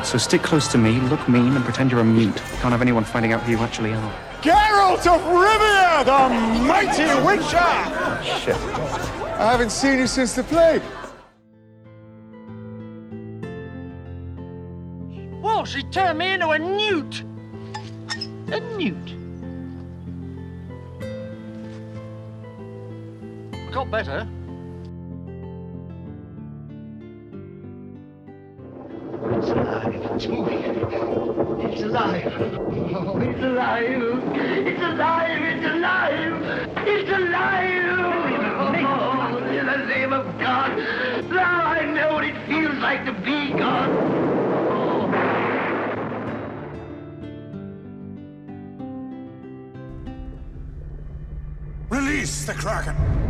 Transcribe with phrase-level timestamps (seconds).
[0.00, 2.36] right, so stick close to me, look mean, and pretend you're a mute.
[2.60, 4.12] Can't have anyone finding out who you actually are.
[4.40, 6.28] Geralt of Rivia, the
[6.66, 7.74] mighty Witcher!
[8.40, 8.56] Shit.
[9.36, 10.82] I haven't seen you since the plague.
[15.42, 17.24] Whoa, she turned me into a newt.
[18.48, 19.14] A newt.
[23.70, 24.26] Got better.
[29.40, 29.94] It's alive.
[29.94, 30.62] It's moving.
[31.72, 32.32] It's alive.
[32.94, 33.86] Oh, it's alive.
[34.36, 35.42] It's alive.
[35.42, 36.42] It's alive.
[36.86, 37.86] It's alive.
[38.84, 40.76] Oh, in the name of God.
[41.30, 43.88] Now I know what it feels like to be God.
[51.88, 53.29] Release the Kraken.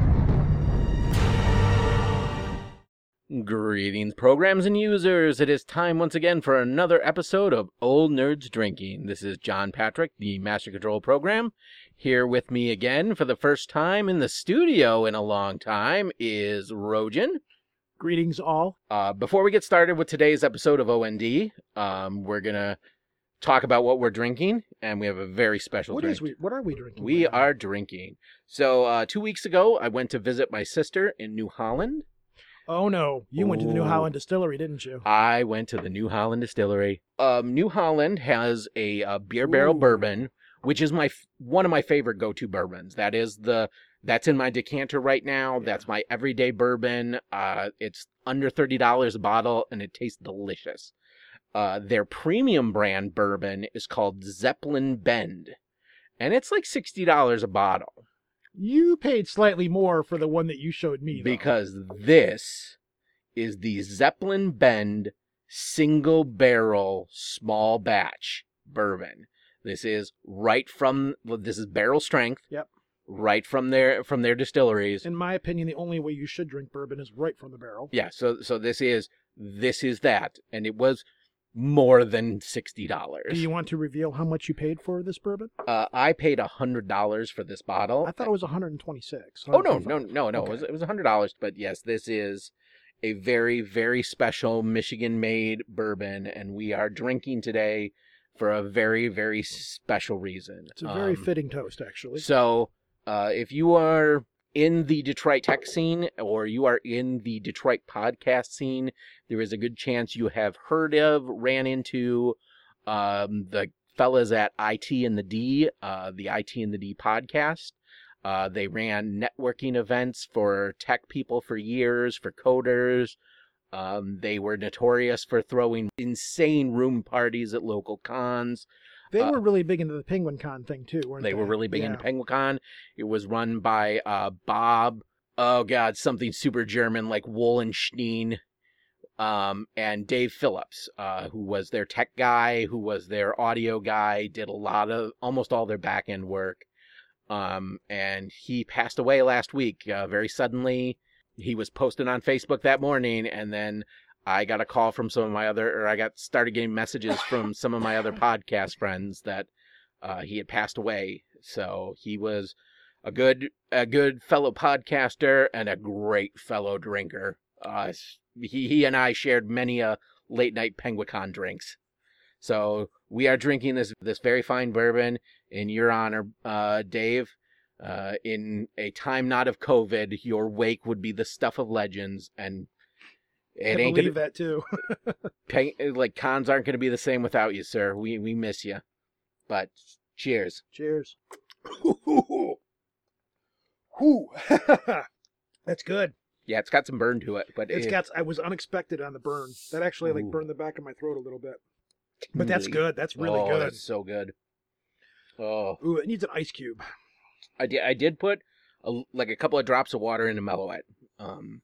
[3.31, 5.41] Greetings, programs and users.
[5.41, 9.07] It is time once again for another episode of Old Nerds Drinking.
[9.07, 11.53] This is John Patrick, the Master Control Program.
[11.95, 16.11] Here with me again for the first time in the studio in a long time
[16.19, 17.35] is Rojan.
[18.01, 18.79] Greetings, all.
[18.91, 22.79] Uh, before we get started with today's episode of OND, um, we're gonna
[23.41, 26.15] talk about what we're drinking, and we have a very special What drink.
[26.15, 26.35] is we?
[26.41, 27.05] What are we drinking?
[27.05, 28.17] We right are drinking.
[28.49, 32.03] So uh, two weeks ago, I went to visit my sister in New Holland.
[32.73, 33.89] Oh no, you went to the New Oh.
[33.89, 35.03] Holland Distillery, didn't you?
[35.05, 37.03] I went to the New Holland Distillery.
[37.19, 39.81] Um, New Holland has a, uh beer barrel Ooh.
[39.81, 40.31] bourbon,
[40.63, 42.95] which is my f- one of my favorite go-to bourbons.
[42.95, 43.69] That is the
[44.05, 45.59] that's in my decanter right now.
[45.59, 47.19] That's my everyday bourbon.
[47.33, 50.93] Uh, it's under thirty dollars a bottle, and it tastes delicious.
[51.53, 55.51] Uh, their premium brand bourbon is called Zeppelin Bend,
[56.21, 58.05] and it's like sixty dollars a bottle.
[58.55, 61.19] You paid slightly more for the one that you showed me.
[61.21, 61.31] though.
[61.31, 62.77] because this
[63.35, 65.13] is the Zeppelin Bend
[65.49, 69.27] single barrel small batch bourbon.
[69.65, 72.43] This is right from this is barrel strength.
[72.51, 72.69] Yep.
[73.07, 75.05] Right from their from their distilleries.
[75.05, 77.89] in my opinion, the only way you should drink bourbon is right from the barrel.
[77.93, 81.05] yeah, so so this is this is that and it was
[81.55, 83.33] more than sixty dollars.
[83.35, 85.49] Do you want to reveal how much you paid for this bourbon?
[85.67, 88.07] Uh, I paid a hundred dollars for this bottle.
[88.07, 89.45] I thought it was 126.
[89.49, 90.13] Oh no, no, 125.
[90.15, 90.45] no, no!
[90.45, 92.53] It was it was a hundred dollars, but yes, this is
[93.03, 97.93] a very, very special Michigan-made bourbon, and we are drinking today
[98.37, 100.67] for a very, very special reason.
[100.71, 102.21] It's a very Um, fitting toast, actually.
[102.21, 102.69] So,
[103.07, 104.25] uh, if you are
[104.55, 108.91] in the Detroit tech scene or you are in the Detroit podcast scene,
[109.29, 112.35] there is a good chance you have heard of, ran into
[112.87, 117.73] um, the fellas at IT and the D, uh, the IT and the D podcast.
[118.25, 123.17] Uh, they ran networking events for tech people for years, for coders.
[123.73, 128.67] Um, they were notorious for throwing insane room parties at local cons.
[129.11, 131.31] They uh, were really big into the Penguicon thing too, weren't they?
[131.31, 131.93] They were really big yeah.
[131.93, 132.59] into Penguicon.
[132.97, 135.01] It was run by uh, Bob.
[135.37, 138.39] Oh God, something super German like Wollenstein,
[139.19, 144.27] um, and Dave Phillips, uh, who was their tech guy, who was their audio guy,
[144.27, 146.63] did a lot of almost all their back end work.
[147.29, 150.99] Um, and he passed away last week, uh, very suddenly.
[151.37, 153.85] He was posted on Facebook that morning, and then
[154.27, 157.21] I got a call from some of my other, or I got started getting messages
[157.23, 159.47] from some of my other podcast friends that
[160.03, 161.25] uh, he had passed away.
[161.41, 162.55] So he was
[163.03, 167.39] a good, a good fellow podcaster and a great fellow drinker.
[167.63, 167.93] Uh,
[168.41, 169.99] he, he and I shared many a
[170.29, 171.77] late night Penguicon drinks.
[172.41, 175.19] So we are drinking this this very fine bourbon
[175.51, 177.31] in your honor, uh, Dave.
[177.83, 182.31] Uh, in a time not of COVID, your wake would be the stuff of legends,
[182.37, 182.67] and
[183.61, 184.63] I it ain't gonna believe that too.
[185.49, 187.95] Pen- eh, like cons aren't gonna be the same without you, sir.
[187.95, 188.79] We we miss you.
[189.49, 189.71] But
[190.17, 190.63] cheers.
[190.73, 191.17] Cheers.
[194.03, 194.29] Ooh.
[195.67, 196.15] That's good.
[196.47, 198.07] Yeah, it's got some burn to it, but It's it- got.
[198.17, 199.51] I was unexpected on the burn.
[199.73, 200.31] That actually like Ooh.
[200.31, 201.55] burned the back of my throat a little bit.
[202.35, 202.73] But that's mm.
[202.73, 202.97] good.
[202.97, 203.63] That's really oh, good.
[203.63, 204.33] That's so good.
[205.39, 206.83] Oh, Ooh, it needs an ice cube.
[207.59, 207.83] I did.
[207.83, 208.41] I did put
[208.85, 210.85] a, like a couple of drops of water into mellow it.
[211.19, 211.63] Um,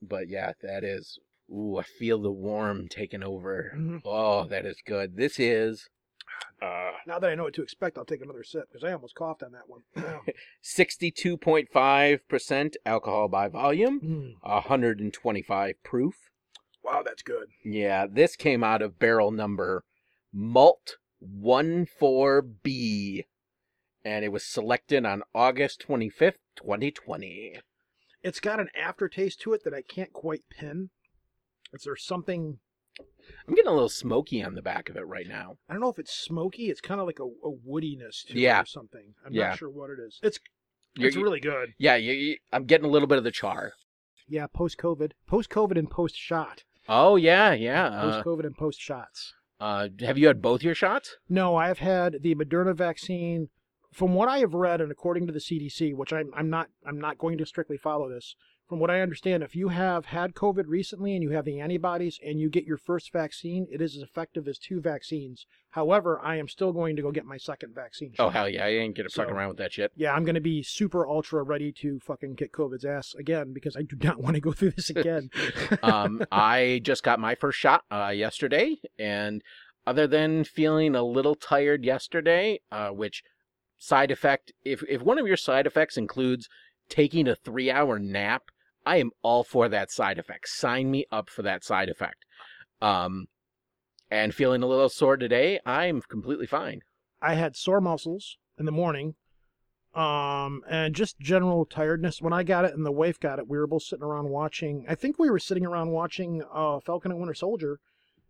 [0.00, 1.18] but yeah, that is.
[1.50, 3.72] Ooh, I feel the warm taking over.
[3.76, 4.02] Mhm.
[4.04, 5.16] Oh, that is good.
[5.16, 5.88] This is
[6.60, 9.14] uh Now that I know what to expect, I'll take another sip because I almost
[9.14, 9.82] coughed on that one.
[10.60, 14.00] sixty-two point five percent alcohol by volume,
[14.44, 14.62] Mm.
[14.64, 16.14] hundred and twenty-five proof.
[16.84, 17.48] Wow, that's good.
[17.64, 19.84] Yeah, this came out of barrel number
[20.32, 20.96] Malt
[21.42, 23.24] 14B.
[24.04, 27.56] And it was selected on August 25th, 2020.
[28.22, 30.90] It's got an aftertaste to it that I can't quite pin.
[31.72, 32.58] Is there something
[33.46, 35.56] I'm getting a little smoky on the back of it right now.
[35.68, 36.68] I don't know if it's smoky.
[36.68, 38.58] It's kind of like a, a woodiness to Yeah.
[38.58, 39.14] it or something.
[39.24, 39.50] I'm Yeah.
[39.50, 40.18] not sure what it is.
[40.22, 40.38] It's
[40.96, 41.74] You're- it's really good.
[41.78, 43.74] Yeah, you, you, I'm getting a little bit of the char.
[44.26, 47.88] Yeah, post COVID, post COVID and post shot, Oh yeah, yeah.
[48.02, 49.32] post Uh, COVID and post shots.
[49.60, 51.16] uh, have you had both your shots?
[51.28, 53.48] No, I have had the Moderna vaccine.
[53.92, 57.00] From what I have read, and according to the CDC, which I'm, I'm not, I'm
[57.00, 58.36] not going to strictly follow this.
[58.68, 62.20] From what I understand, if you have had COVID recently and you have the antibodies
[62.22, 65.46] and you get your first vaccine, it is as effective as two vaccines.
[65.70, 68.12] However, I am still going to go get my second vaccine.
[68.18, 69.90] Oh hell yeah, I ain't gonna fuck So- around with that shit.
[69.96, 73.74] Yeah, I'm going to be super ultra ready to fucking kick COVID's ass again because
[73.74, 75.30] I do not want to go through this again.
[75.82, 79.40] um, I just got my first shot uh, yesterday, and
[79.86, 83.22] other than feeling a little tired yesterday, uh, which
[83.78, 86.50] side effect, if if one of your side effects includes
[86.90, 88.42] taking a three hour nap,
[88.88, 90.48] I am all for that side effect.
[90.48, 92.24] Sign me up for that side effect.
[92.80, 93.26] Um,
[94.10, 96.80] and feeling a little sore today, I'm completely fine.
[97.20, 99.16] I had sore muscles in the morning,
[99.94, 102.22] um, and just general tiredness.
[102.22, 104.86] When I got it and the wife got it, we were both sitting around watching.
[104.88, 107.80] I think we were sitting around watching uh, Falcon and Winter Soldier,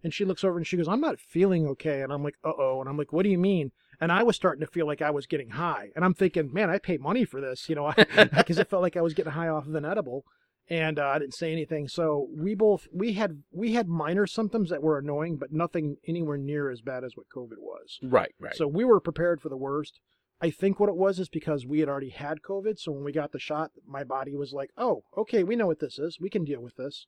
[0.02, 2.54] and she looks over and she goes, "I'm not feeling okay," and I'm like, "Uh
[2.58, 3.70] oh," and I'm like, "What do you mean?"
[4.00, 6.68] And I was starting to feel like I was getting high, and I'm thinking, "Man,
[6.68, 7.92] I paid money for this," you know,
[8.36, 10.24] because it felt like I was getting high off of an edible.
[10.70, 14.68] And uh, I didn't say anything, so we both we had we had minor symptoms
[14.68, 17.98] that were annoying, but nothing anywhere near as bad as what COVID was.
[18.02, 18.54] Right, right.
[18.54, 19.98] So we were prepared for the worst.
[20.40, 22.78] I think what it was is because we had already had COVID.
[22.78, 25.80] So when we got the shot, my body was like, oh, okay, we know what
[25.80, 26.18] this is.
[26.20, 27.06] We can deal with this.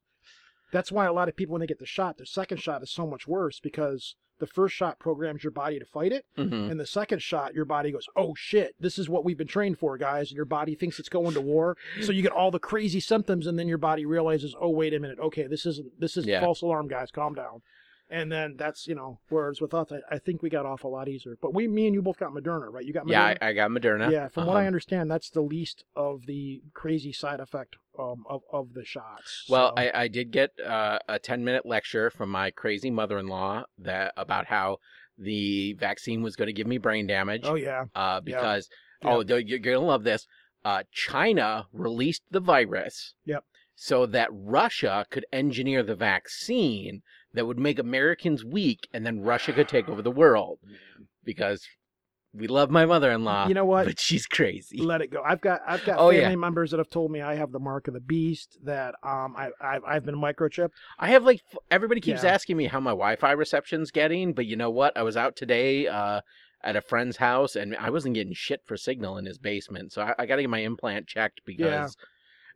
[0.73, 2.91] That's why a lot of people, when they get the shot, their second shot is
[2.91, 6.25] so much worse because the first shot programs your body to fight it.
[6.37, 6.71] Mhm.
[6.71, 9.79] And the second shot, your body goes, oh shit, this is what we've been trained
[9.79, 10.31] for, guys.
[10.31, 11.77] And your body thinks it's going to war.
[12.03, 13.47] So you get all the crazy symptoms.
[13.47, 15.19] And then your body realizes, oh, wait a minute.
[15.21, 16.41] Okay, this isn't, this is Yeah.
[16.41, 17.11] false alarm, guys.
[17.11, 17.63] Calm down.
[18.13, 20.89] And then that's, you know, whereas with us, I, I think we got off a
[20.89, 21.37] lot easier.
[21.41, 22.85] But we, me and you both got Moderna, right?
[22.85, 23.11] You got Moderna?
[23.13, 24.11] Yeah, I, I got Moderna.
[24.11, 28.25] Yeah, from what I Um, understand, that's the least of the crazy side effect um,
[28.29, 29.47] of of the shots.
[29.49, 33.17] Well, So- I, I did get uh, a 10 minute lecture from my crazy mother
[33.19, 34.79] in law that about how
[35.17, 37.43] the vaccine was going to give me brain damage.
[37.45, 38.69] oh yeah, uh, because,
[39.05, 39.15] Yeah.
[39.15, 40.27] oh, th- you're going to love this.
[40.65, 43.45] Uh, China released the virus Yep.
[43.77, 47.03] so that Russia could engineer the vaccine
[47.35, 50.59] that would make Americans weak and then Russia could take over the world.
[51.25, 51.65] Because
[52.33, 53.87] we love my mother in law, you know what?
[53.87, 54.81] but she's crazy.
[54.81, 55.21] Let it go.
[55.25, 56.35] I've got I've got Oh, family yeah.
[56.37, 58.57] members that have told me I have the mark of the beast.
[58.65, 60.71] That um I I've, I've been microchipped.
[60.99, 62.33] I have like everybody keeps Yeah.
[62.33, 64.97] asking me how my Wi-Fi reception's getting, but you know what?
[64.97, 66.21] I was out today uh,
[66.63, 70.03] at a friend's house and I wasn't getting shit for signal in his basement, so
[70.03, 71.97] I, I got to get my implant checked because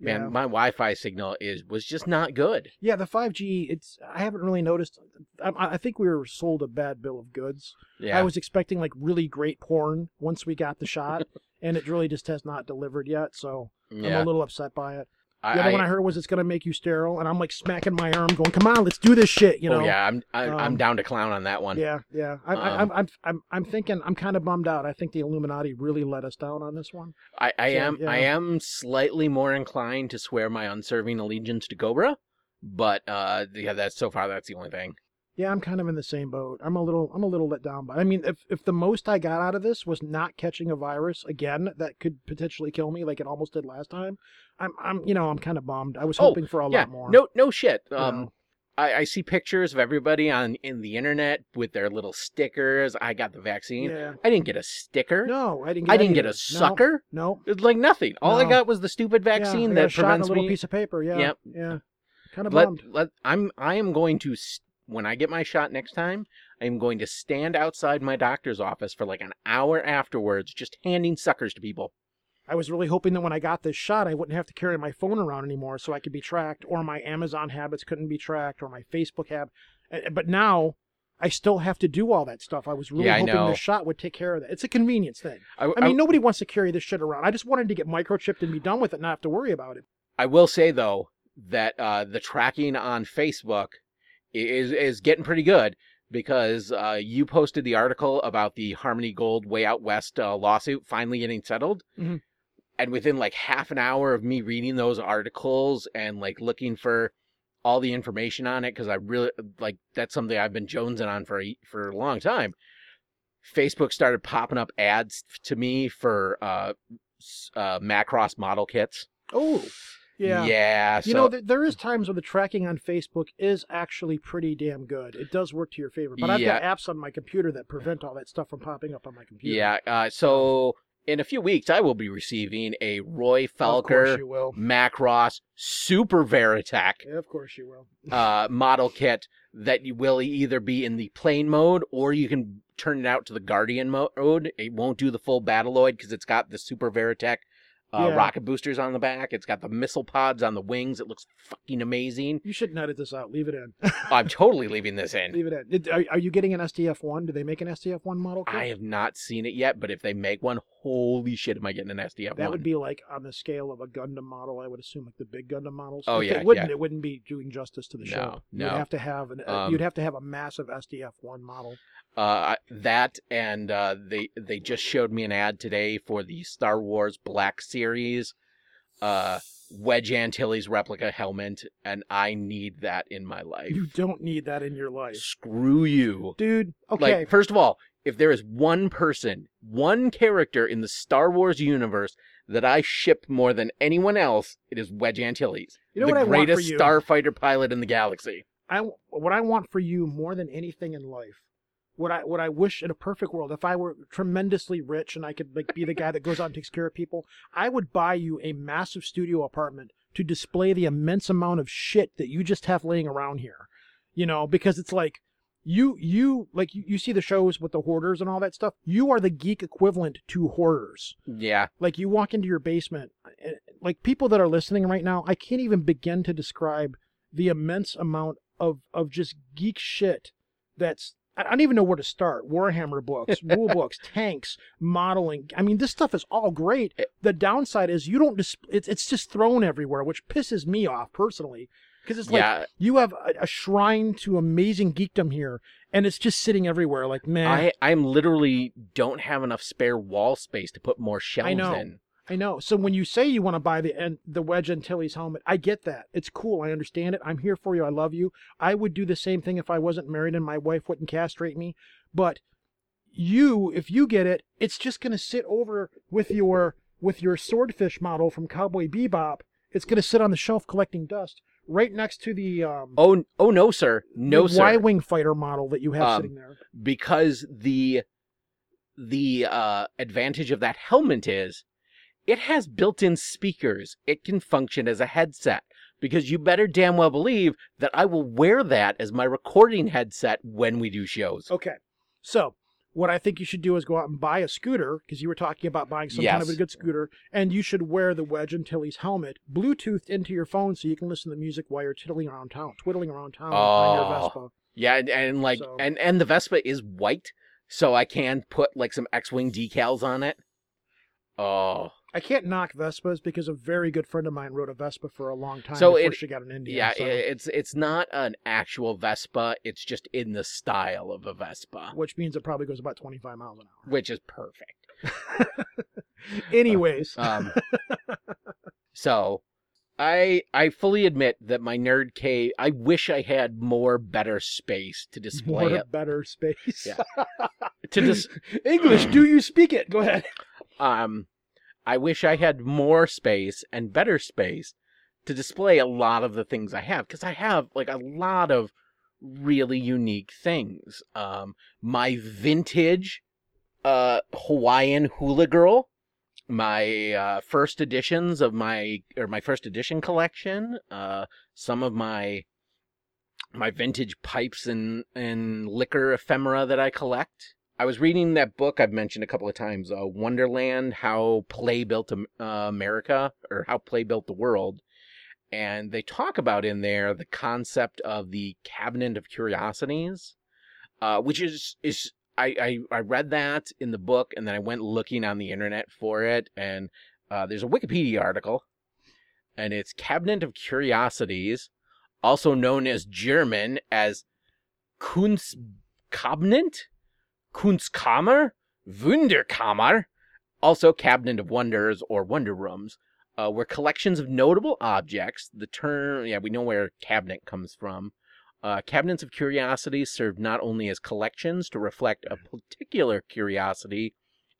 [0.01, 0.29] man, Yeah.
[0.29, 2.71] my Wi-Fi signal is was just not good.
[2.81, 3.67] Yeah, the 5G.
[3.71, 4.99] It's I haven't really noticed.
[5.43, 7.75] I, I think we were sold a bad bill of goods.
[8.01, 11.23] Yeah, I was expecting like really great porn once we got the shot,
[11.63, 13.35] and it really just has not delivered yet.
[13.35, 15.09] So I'm a little upset by it.
[15.45, 17.39] I, The other I- one I heard was it's gonna make you sterile, and I'm
[17.39, 19.83] like smacking my arm, going, "Come on, let's do this shit," you know?
[19.83, 21.79] oh yeah, I'm I, I'm um, down to clown on that one.
[21.79, 22.39] Yeah, yeah.
[22.47, 24.01] I, I, Um, I'm, I'm, I'm, I'm thinking.
[24.05, 24.87] I'm kind of bummed out.
[24.87, 27.13] I think the Illuminati really let us down on this one.
[27.39, 31.77] I, I So, am I am slightly more inclined to swear my unserving allegiance to
[31.77, 32.17] Cobra,
[32.63, 34.95] but uh, yeah, that's so far that's the only thing.
[35.37, 36.61] Yeah, I'm kind of in the same boat.
[36.63, 37.87] I'm a little, I'm a little let down.
[37.87, 40.71] But I mean, if if the most I got out of this was not catching
[40.71, 44.17] a virus again that could potentially kill me, like it almost did last time,
[44.61, 45.97] I'm, I'm, you know, I'm kind of bummed.
[45.97, 47.11] I was Oh, hoping for a yeah, lot more.
[47.11, 47.83] no no shit.
[47.91, 48.33] Um, know.
[48.77, 52.97] I, I see pictures of everybody on in the internet with their little stickers.
[53.01, 53.91] I got the vaccine.
[53.91, 54.15] Yeah.
[54.25, 55.27] I didn't get a sticker.
[55.27, 55.87] No, I didn't.
[55.87, 56.29] Get I didn't get a.
[56.29, 57.03] No, sucker.
[57.13, 57.41] No.
[57.47, 58.15] It's like nothing.
[58.23, 60.09] All I got was the stupid vaccine yeah, I got a that shot in a
[60.11, 60.49] prevents little me.
[60.49, 61.03] piece of paper.
[61.03, 61.19] Yeah.
[61.19, 61.39] Yep.
[61.55, 61.79] Yeah.
[62.33, 62.83] Kind of let, bummed.
[62.91, 66.27] let, I'm I am going to s- when I get my shot next time.
[66.61, 70.77] I am going to stand outside my doctor's office for like an hour afterwards, just
[70.85, 71.93] handing suckers to people.
[72.47, 74.77] I was really hoping that when I got this shot, I wouldn't have to carry
[74.77, 78.19] my phone around anymore, so I could be tracked, or my Amazon habits couldn't be
[78.19, 79.53] tracked, or my Facebook habit.
[80.13, 80.75] But now,
[81.19, 82.69] I still have to do all that stuff.
[82.69, 84.51] I was really Yeah, I hoping the shot would take care of that.
[84.51, 85.39] It's a convenience thing.
[85.57, 87.25] I, I mean, nobody wants to carry this shit around.
[87.25, 89.31] I just wanted to get microchipped and be done with it, and not have to
[89.31, 89.85] worry about it.
[90.19, 91.09] I will say though
[91.49, 93.79] that uh, the tracking on Facebook i-
[94.35, 95.77] is is getting pretty good
[96.11, 100.85] because uh, you posted the article about the Harmony Gold Way Out West uh, lawsuit
[100.87, 102.21] finally getting settled, Mhm.
[102.79, 107.13] and within like half an hour of me reading those articles and like looking for
[107.65, 111.25] all the information on it because I really like that's something I've been jonesing on
[111.25, 112.53] for a, for a long time.
[113.55, 116.73] Facebook started popping up ads to me for uh,
[117.57, 119.07] uh, Macross model kits.
[119.33, 119.65] Oh,
[120.19, 120.45] Yeah.
[120.45, 121.01] Yeah.
[121.01, 124.55] So, You know, th- there is times where the tracking on Facebook is actually pretty
[124.55, 125.15] damn good.
[125.17, 126.15] It does work to your favor.
[126.19, 129.07] But I've got apps on my computer that prevent all that stuff from popping up
[129.07, 129.57] on my computer.
[129.57, 129.79] yeah.
[129.87, 130.75] Uh, so
[131.07, 134.17] in a few weeks, I will be receiving a Roy Focker.
[134.57, 137.87] Macross Super Veritech Yeah, of course you will.
[138.17, 142.63] uh, model kit that you will either be in the plane mode or you can
[142.77, 144.53] turn it out to the Guardian mode.
[144.59, 147.39] It won't do the full Battleoid because it's got the Super Veritech
[147.95, 148.15] uh, Yeah.
[148.15, 149.33] rocket boosters on the back.
[149.33, 151.01] It's got the missile pods on the wings.
[151.01, 152.41] It looks fucking amazing.
[152.45, 153.31] You shouldn't edit this out.
[153.31, 153.73] Leave it in.
[154.11, 155.33] I'm totally leaving this in.
[155.33, 155.69] Leave it in.
[155.69, 157.27] Did- Are, are you getting an SDF one?
[157.27, 158.45] Do they make an SDF one model?
[158.45, 158.55] kit?
[158.55, 161.73] I have not seen it yet, but if they make one, holy shit, am I
[161.73, 162.37] getting an SDF one.
[162.39, 164.61] That would be like on the scale of a Gundam model.
[164.61, 166.05] I would assume like the big Gundam models.
[166.07, 166.67] Oh, If yeah, it wouldn't.
[166.69, 166.73] yeah.
[166.73, 168.43] It wouldn't be doing justice to the No, show.
[168.53, 168.65] no.
[168.67, 169.41] You'd have to have an.
[169.47, 171.77] uh, Um, you'd have to have a massive SDF one model.
[172.17, 176.81] Uh, that and uh, they they just showed me an ad today for the Star
[176.81, 178.35] Wars Black Series
[179.03, 179.39] uh,
[179.71, 183.71] Wedge Antilles replica helmet, and I need that in my life.
[183.71, 186.35] You don't need that in your life, Screw you.
[186.39, 186.75] dude.
[186.91, 187.19] Okay.
[187.19, 191.61] Like, first of all, if there is one person, one character in the Star Wars
[191.61, 192.15] universe
[192.47, 196.21] that I ship more than anyone else, it is Wedge Antilles, You know the what
[196.21, 198.45] I want for greatest starfighter pilot in the galaxy.
[198.69, 201.41] I what I want for you more than anything in life.
[201.97, 205.25] What I what I wish in a perfect world, if I were tremendously rich and
[205.25, 207.25] I could like be the guy that goes out and takes care of people,
[207.55, 212.17] I would buy you a massive studio apartment to display the immense amount of shit
[212.17, 213.69] that you just have laying around here.
[214.15, 215.21] You know, because it's like
[215.65, 218.75] you you like you, you see the shows with the hoarders and all that stuff.
[218.85, 221.17] You are the geek equivalent to hoarders.
[221.27, 225.25] Yeah, Like you walk into your basement, eh, like people that are listening right now,
[225.27, 226.97] I can't even begin to describe
[227.33, 230.33] the immense amount of of just geek shit
[230.77, 232.49] that's I I don't even know where to start.
[232.49, 235.51] Warhammer books, rule books, tanks, modeling.
[235.57, 236.95] I mean, this stuff is all great.
[236.99, 237.05] Eh.
[237.23, 241.13] The downside is you don't dis- it's it's just thrown everywhere, which pisses me off
[241.13, 241.69] personally.
[242.03, 242.65] Because it's like yeah.
[242.77, 247.07] you have a, a shrine to amazing geekdom here, and it's just sitting everywhere.
[247.07, 251.57] Like, man, I I'm literally don't have enough spare wall space to put more shelves
[251.57, 251.75] know.
[251.75, 252.01] in.
[252.29, 252.59] I know.
[252.59, 255.57] So when you say you want to buy the and the Wedge Antilles helmet, I
[255.59, 256.07] get that.
[256.15, 256.63] It's cool.
[256.63, 257.21] I understand it.
[257.25, 257.85] I'm here for you.
[257.85, 258.33] I love you.
[258.59, 261.57] I would do the same thing if I wasn't married and my wife wouldn't castrate
[261.57, 261.75] me.
[262.15, 262.39] But
[263.13, 268.01] you, if you get it, it's just gonna sit over with your with your swordfish
[268.01, 269.41] model from Cowboy Bebop.
[269.71, 273.51] It's gonna sit on the shelf collecting dust, right next to the um Oh oh
[273.51, 274.63] no sir, no sir.
[274.63, 276.57] Y-wing fighter model that you have Um, sitting there.
[276.83, 278.03] because the
[278.97, 281.65] the uh, advantage of that helmet is
[282.27, 283.97] it has built-in speakers.
[284.07, 285.63] It can function as a headset
[286.01, 290.39] because you better damn well believe that I will wear that as my recording headset
[290.43, 291.51] when we do shows.
[291.51, 291.75] Okay.
[292.23, 292.55] So,
[292.93, 295.29] what I think you should do is go out and buy a scooter because you
[295.29, 298.23] were talking about buying some kind of a good scooter, and you should wear the
[298.25, 301.95] Wedge Antilles helmet, Bluetoothed into your phone so you can listen to music while you're
[301.95, 304.23] twiddling around town, twiddling around town on your Oh.
[304.29, 304.49] Vespa.
[304.77, 307.33] Yeah, and, and like So- and and the Vespa is white,
[307.69, 310.37] so I can put like some X-wing decals on it.
[311.37, 315.09] Oh, I can't knock Vespas because a very good friend of mine rode a Vespa
[315.09, 316.77] for a long time So before it- she got an Indian.
[316.77, 316.93] yeah.
[316.97, 319.57] so- It's it's not an actual Vespa.
[319.65, 323.37] It's just in the style of a Vespa, which means it probably goes about 25
[323.39, 324.87] miles an hour, which is perfect.
[326.53, 327.53] Anyways, Um,
[328.93, 329.43] so
[329.99, 332.53] I I fully admit that my nerd cave.
[332.59, 335.91] I wish I had more better space to display more it.
[335.91, 336.87] better space.
[336.87, 337.03] Yeah.
[337.91, 338.27] To dis-
[338.65, 339.89] English, do you speak it?
[339.91, 340.25] Go ahead.
[340.81, 341.27] um,
[341.87, 344.75] I wish I had more space and better space
[345.27, 348.51] to display a lot of the things I have because I have like a lot
[348.51, 348.73] of
[349.21, 351.03] really unique things.
[351.15, 353.23] Um, my vintage
[353.85, 355.89] uh Hawaiian hula girl,
[356.49, 362.45] my uh, first editions of my or my first edition collection, uh, some of my
[363.53, 367.55] my vintage pipes and and liquor ephemera that I collect.
[367.77, 371.83] I was reading that book I've mentioned a couple of times, uh, Wonderland: How Play
[371.83, 374.81] Built uh, America or How Play Built the World,
[375.51, 380.37] and they talk about in there the concept of the Cabinet of Curiosities,
[381.03, 382.55] uh, which is is I,
[382.93, 385.91] I I read that in the book, and then I went looking on the internet
[385.91, 386.91] for it, and
[387.29, 388.63] uh, there's a Wikipedia article,
[389.57, 391.71] and it's Cabinet of Curiosities,
[392.23, 394.25] also known as German as
[395.01, 396.83] Kunstkabinett,
[397.55, 398.51] Kunstkammer,
[398.87, 400.05] Wunderkammer,
[400.61, 402.99] also Cabinet of Wonders or Wonder Rooms,
[403.39, 405.51] uh, were collections of notable objects.
[405.55, 408.13] The term, yeah, we know where cabinet comes from.
[408.63, 414.15] Uh, cabinets of curiosities served not only as collections to reflect a particular curiosity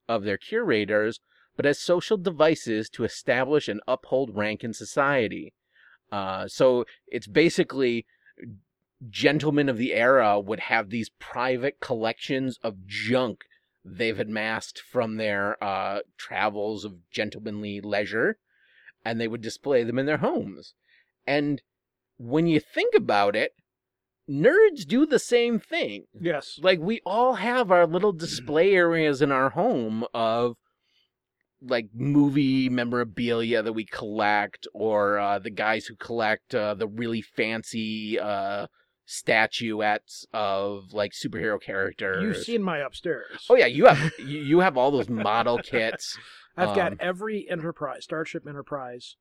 [0.09, 1.21] of their curators,
[1.57, 5.55] but as social devices to establish and uphold rank in society.
[6.13, 8.05] Uh, so it's basically
[9.09, 13.45] gentlemen of the era would have these private collections of junk
[13.85, 18.39] they've amassed from their uh, travels of gentlemanly leisure,
[19.05, 20.75] and they would display them in their homes.
[21.27, 21.61] And
[22.17, 23.53] when you think about it,
[24.29, 26.07] nerds do the same thing.
[26.19, 26.59] Yes.
[26.63, 30.57] Like we all have our little display areas in our home of
[31.61, 37.23] like movie memorabilia that we collect, or uh, the guys who collect uh, the really
[37.23, 38.67] fancy uh,
[39.07, 42.23] statuettes of like superhero characters.
[42.23, 43.47] You've seen my upstairs.
[43.51, 46.19] Oh yeah, you have you you have all those model kits.
[46.57, 49.17] I've um, got every Enterprise, Starship Enterprise.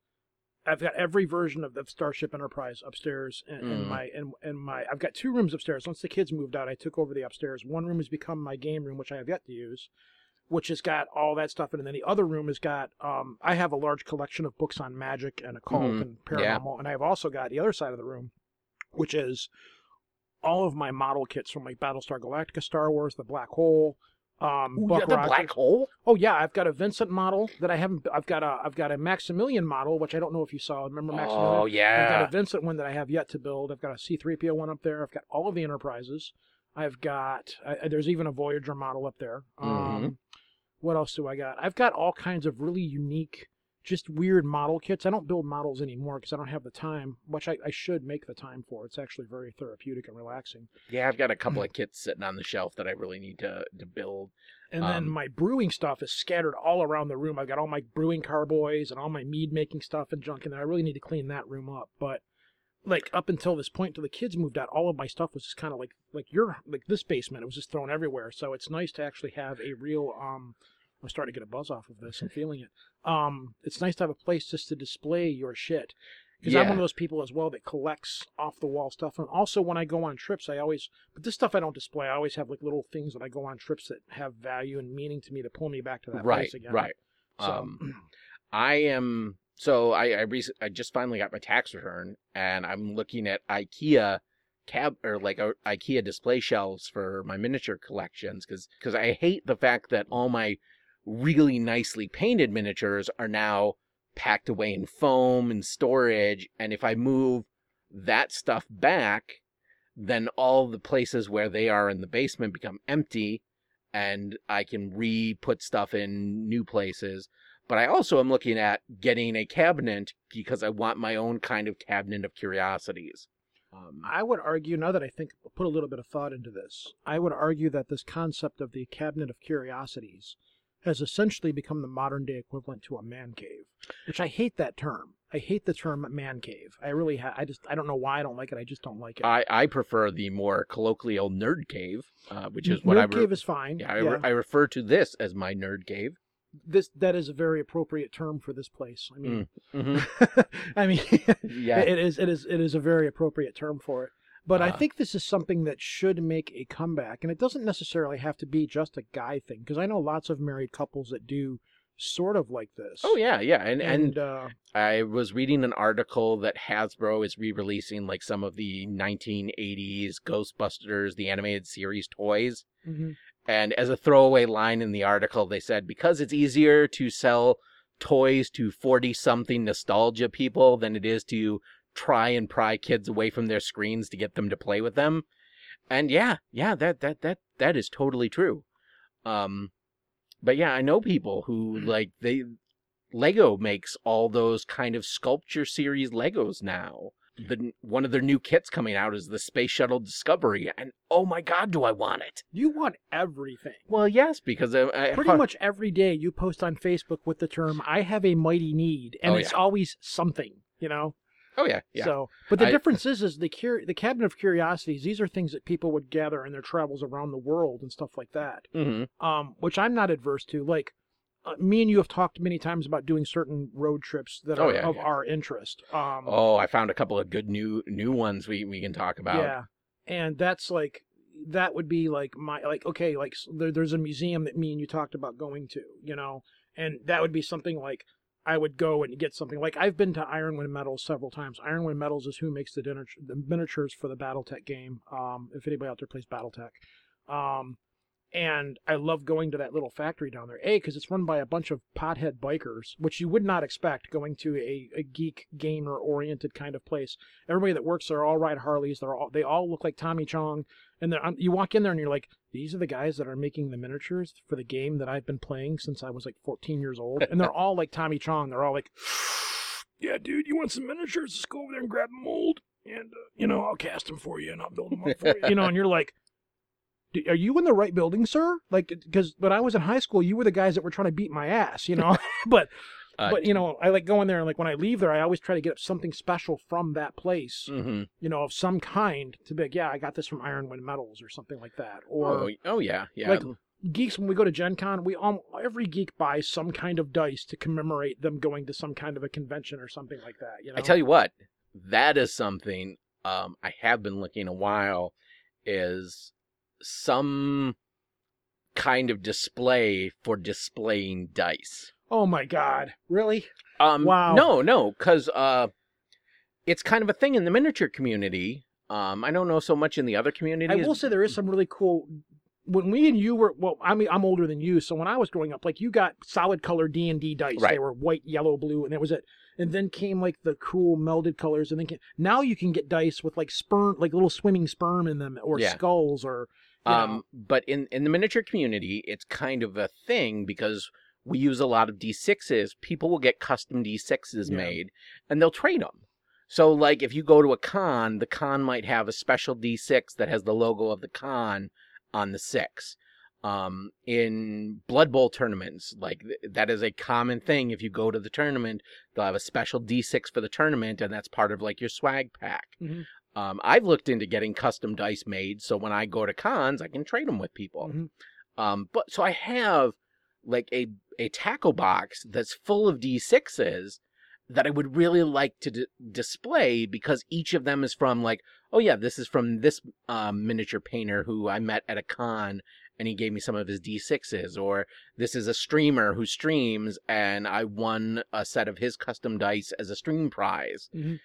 [0.66, 3.88] I've got every version of the Starship Enterprise upstairs in, in Mm.
[3.88, 4.84] my in, in my.
[4.90, 5.86] I've got two rooms upstairs.
[5.86, 7.64] Once the kids moved out, I took over the upstairs.
[7.66, 9.90] One room has become my game room, which I have yet to use,
[10.48, 11.80] which has got all that stuff in.
[11.80, 11.82] it.
[11.82, 12.90] And then the other room has got.
[13.00, 16.00] Um, I have a large collection of books on magic and occult Mhm.
[16.00, 16.58] and Yeah.
[16.58, 18.30] paranormal, and I've also got the other side of the room,
[18.92, 19.50] which is
[20.44, 23.96] all of my model kits from like Battlestar Galactica, Star Wars, the Black Hole.
[24.40, 25.28] Um, Ooh, you Buck got the Rogers.
[25.28, 25.88] black hole.
[26.06, 28.06] Oh yeah, I've got a Vincent model that I haven't.
[28.12, 30.84] I've got a I've got a Maximilian model, which I don't know if you saw.
[30.84, 31.60] Remember Maximilian?
[31.60, 32.02] Oh yeah.
[32.02, 33.70] I've got a Vincent one that I have yet to build.
[33.70, 35.02] I've got a C-3PO one up there.
[35.04, 36.32] I've got all of the Enterprises.
[36.74, 37.54] I've got.
[37.64, 39.42] I, there's even a Voyager model up there.
[39.60, 40.04] Mm-hmm.
[40.04, 40.18] Um,
[40.80, 41.56] what else do I got?
[41.62, 43.46] I've got all kinds of really unique,
[43.84, 45.04] just weird model kits.
[45.06, 48.02] I don't build models anymore because I don't have the time, which I, I should
[48.02, 48.86] make the time for.
[48.86, 50.68] It's actually very therapeutic and relaxing.
[50.90, 53.38] Yeah, I've got a couple of kits sitting on the shelf that I really need
[53.40, 54.30] to to build.
[54.72, 57.38] And then Um, my brewing stuff is scattered all around the room.
[57.38, 60.50] I've got all my brewing carboys and all my mead making stuff and junk in
[60.50, 60.60] there.
[60.60, 61.90] I really need to clean that room up.
[62.00, 62.22] But
[62.84, 65.44] like up until this point, till the kids moved out, all of my stuff was
[65.44, 67.42] just kind of like like your like this basement.
[67.42, 68.30] It was just thrown everywhere.
[68.32, 70.54] So it's nice to actually have a real um.
[71.04, 72.22] I'm starting to get a buzz off of this.
[72.22, 72.70] I'm feeling it.
[73.08, 75.92] Um, it's nice to have a place just to display your shit.
[76.40, 79.18] Because I'm one of those people as well that collects off the wall stuff.
[79.18, 82.06] And also when I go on trips, I always but this stuff I don't display.
[82.06, 84.94] I always have like little things that I go on trips that have value and
[84.94, 86.72] meaning to me to pull me back to that Right, place again.
[86.72, 86.94] right.
[87.38, 87.78] So, Um,
[88.52, 92.94] I am so I I, rec- I just finally got my tax return and I'm
[92.94, 94.20] looking at IKEA
[94.66, 99.56] cab or like uh, IKEA display shelves for my miniature collections because I hate the
[99.56, 100.56] fact that all my
[101.06, 103.74] really nicely painted miniatures are now
[104.14, 107.44] packed away in foam and storage and if I move
[107.90, 109.40] that stuff back
[109.96, 113.42] then all the places where they are in the basement become empty
[113.92, 117.28] and I can re put stuff in new places.
[117.68, 121.68] But I also am looking at getting a cabinet because I want my own kind
[121.68, 123.28] of cabinet of curiosities.
[123.72, 126.50] Um, I would argue now that I think put a little bit of thought into
[126.50, 126.92] this.
[127.06, 130.36] I would argue that this concept of the cabinet of curiosities
[130.84, 133.64] has essentially become the modern day equivalent to a man cave,
[134.06, 135.14] which I hate that term.
[135.32, 136.76] I hate the term man cave.
[136.82, 138.58] I really ha- I just I don't know why I don't like it.
[138.58, 139.26] I just don't like it.
[139.26, 143.20] I, I prefer the more colloquial nerd cave, uh, which is what Nerd I re-
[143.22, 143.78] cave is fine.
[143.80, 146.16] yeah, I, re- I refer to this as my nerd cave.
[146.64, 149.10] this that is a very appropriate term for this place.
[149.14, 149.98] I mean, hmm
[150.76, 151.00] I mean,
[151.42, 151.80] Yeah.
[151.80, 154.10] it is it is it is a very appropriate term for it.
[154.46, 154.76] But I Uh.
[154.76, 158.46] think this is something that should make a comeback, and it doesn't necessarily have to
[158.46, 161.60] be just a guy thing because I know lots of married couples that do
[161.96, 163.00] sort of like this.
[163.04, 167.38] Oh yeah, yeah, and and, and, uh, I was reading an article that Hasbro is
[167.38, 172.64] re-releasing like some of the 1980s Ghostbusters the animated series toys.
[172.86, 173.16] mhm.
[173.46, 177.58] And as a throwaway line in the article, they said because it's easier to sell
[178.00, 181.60] toys to 40 something nostalgia people than it is to
[181.94, 185.22] try and pry kids away from their screens to get them to play with them.
[185.88, 188.64] And yeah, yeah, that that that that is totally true.
[189.24, 189.70] Um
[190.42, 192.42] but yeah, I know people who like they
[193.12, 197.10] Lego makes all those kind of sculpture series Legos now.
[197.36, 201.26] The one of their new kits coming out is the Space Shuttle Discovery, and oh
[201.26, 202.44] my god, do I want it!
[202.52, 203.74] you want everything.
[203.88, 207.48] Well, yes, because I, I Pretty much every day you post on Facebook with the
[207.48, 209.58] term "I have a mighty need," and Oh, it's yeah.
[209.58, 211.16] always something, you know.
[211.56, 212.04] Oh yeah, yeah.
[212.04, 215.04] So, but the I- difference is, is the cur- the cabinet of curiosities.
[215.04, 218.16] These are things that people would gather in their travels around the world and stuff
[218.16, 218.66] like that.
[218.72, 220.64] hmm Um, which I'm not adverse to.
[220.64, 220.92] Like,
[221.44, 224.68] uh, me and you have talked many times about doing certain road trips that Oh,
[224.68, 225.02] are yeah, of yeah.
[225.02, 225.82] our interest.
[225.92, 229.18] Um, Oh, I found a couple of good new new ones we we can talk
[229.18, 229.42] about.
[229.44, 229.62] yeah,
[230.06, 231.02] and that's like
[231.48, 234.80] that would be like my like okay like there, there's a museum that me and
[234.80, 236.42] you talked about going to, you know,
[236.76, 238.04] and that would be something like.
[238.46, 241.58] I would go and get something like I've been to Ironwind Metals several times.
[241.66, 245.00] Ironwind Metals is who makes the, dinner, the miniatures for the BattleTech game.
[245.10, 246.70] Um, if anybody out there plays BattleTech,
[247.28, 247.76] um,
[248.34, 250.58] and I love going to that little factory down there.
[250.64, 254.10] A, because it's run by a bunch of pothead bikers, which you would not expect
[254.10, 257.16] going to a, a geek gamer oriented kind of place.
[257.48, 258.98] Everybody that works there all ride Harleys.
[258.98, 260.64] They're all they all look like Tommy Chong,
[261.00, 263.28] and they're, um, you walk in there and you're like, these are the guys that
[263.28, 266.36] are making the miniatures for the game that I've been playing since I was like
[266.44, 268.50] 14 years old, and they're all like Tommy Chong.
[268.50, 268.90] They're all like,
[270.00, 271.34] yeah, dude, you want some miniatures?
[271.36, 274.18] Let's go over there and grab a mold, and uh, you know I'll cast them
[274.18, 275.34] for you and I'll build them up for you.
[275.48, 276.12] You know, and you're like.
[277.14, 278.58] "D- Are you in the right building, sir?
[278.70, 281.06] Like, because when I was in high school, you were the guys that were trying
[281.06, 282.16] to beat my ass, you know.
[282.46, 282.68] but,
[283.16, 285.20] Uh, but you know, I like going there and like when I leave there, I
[285.20, 288.08] always try to get something special from that place, mhm.
[288.18, 291.22] you know, of some kind to be like, yeah, I got this from Ironwind Metals
[291.22, 292.00] or something like that.
[292.08, 293.30] Or oh, oh yeah, yeah.
[293.30, 293.42] like
[293.92, 297.12] geeks when we go to Gen Con, we all every geek buys some kind of
[297.12, 300.64] dice to commemorate them going to some kind of a convention or something like that.
[300.64, 301.30] You know, I tell you what,
[301.72, 305.12] that is something um, I have been looking a while.
[305.64, 306.32] Is
[306.84, 307.76] some
[308.74, 311.92] kind of display for displaying dice.
[312.10, 313.46] oh my god, really?
[313.80, 314.34] Um, Wow.
[314.34, 315.68] No, no, because uh,
[316.66, 318.66] it's kind of a thing in the miniature community.
[318.90, 320.70] Um, I don't know so much in the other communities.
[320.70, 322.06] I will say there is some really cool.
[322.66, 325.16] When we and you were well, I mean, I'm older than you, so when I
[325.16, 327.56] was growing up, like you got solid color D and D dice.
[327.60, 327.72] Right.
[327.72, 329.24] They were white, yellow, blue, and that was it.
[329.58, 332.88] And then came like the cool melded colors, and then came, now you can get
[332.88, 335.72] dice with like sperm, like little swimming sperm in them, or Yeah.
[335.74, 336.48] skulls, or
[336.86, 340.90] Um, but in in the miniature community, it's kind of a thing because
[341.24, 342.72] we use a lot of D6s.
[342.82, 344.56] People will get custom D6s Yeah.
[344.56, 344.90] made,
[345.28, 346.02] and they'll trade them.
[346.48, 350.14] So, like, if you go to a con, the con might have a special D6
[350.16, 351.70] that has the logo of the con
[352.12, 352.96] on the six.
[353.42, 357.70] Um, in Blood Bowl tournaments, like th- that is a common thing.
[357.70, 358.80] If you go to the tournament,
[359.14, 362.30] they'll have a special D6 for the tournament, and that's part of like your swag
[362.38, 362.68] pack.
[362.80, 363.04] Mhm.
[363.36, 366.88] Um, I've looked into getting custom dice made, so when I go to cons, I
[366.88, 367.90] can trade them with people.
[367.92, 368.10] Mhm.
[368.56, 369.92] Um, but so I have
[370.44, 374.00] like a a tackle box that's full of D6s
[374.48, 378.40] that I would really like to d- display because each of them is from like,
[378.72, 382.60] oh yeah, this is from this um, miniature painter who I met at a con
[382.98, 386.98] and he gave me some of his D6s, or this is a streamer who streams
[387.08, 390.90] and I won a set of his custom dice as a stream prize.
[390.94, 391.18] Mhm.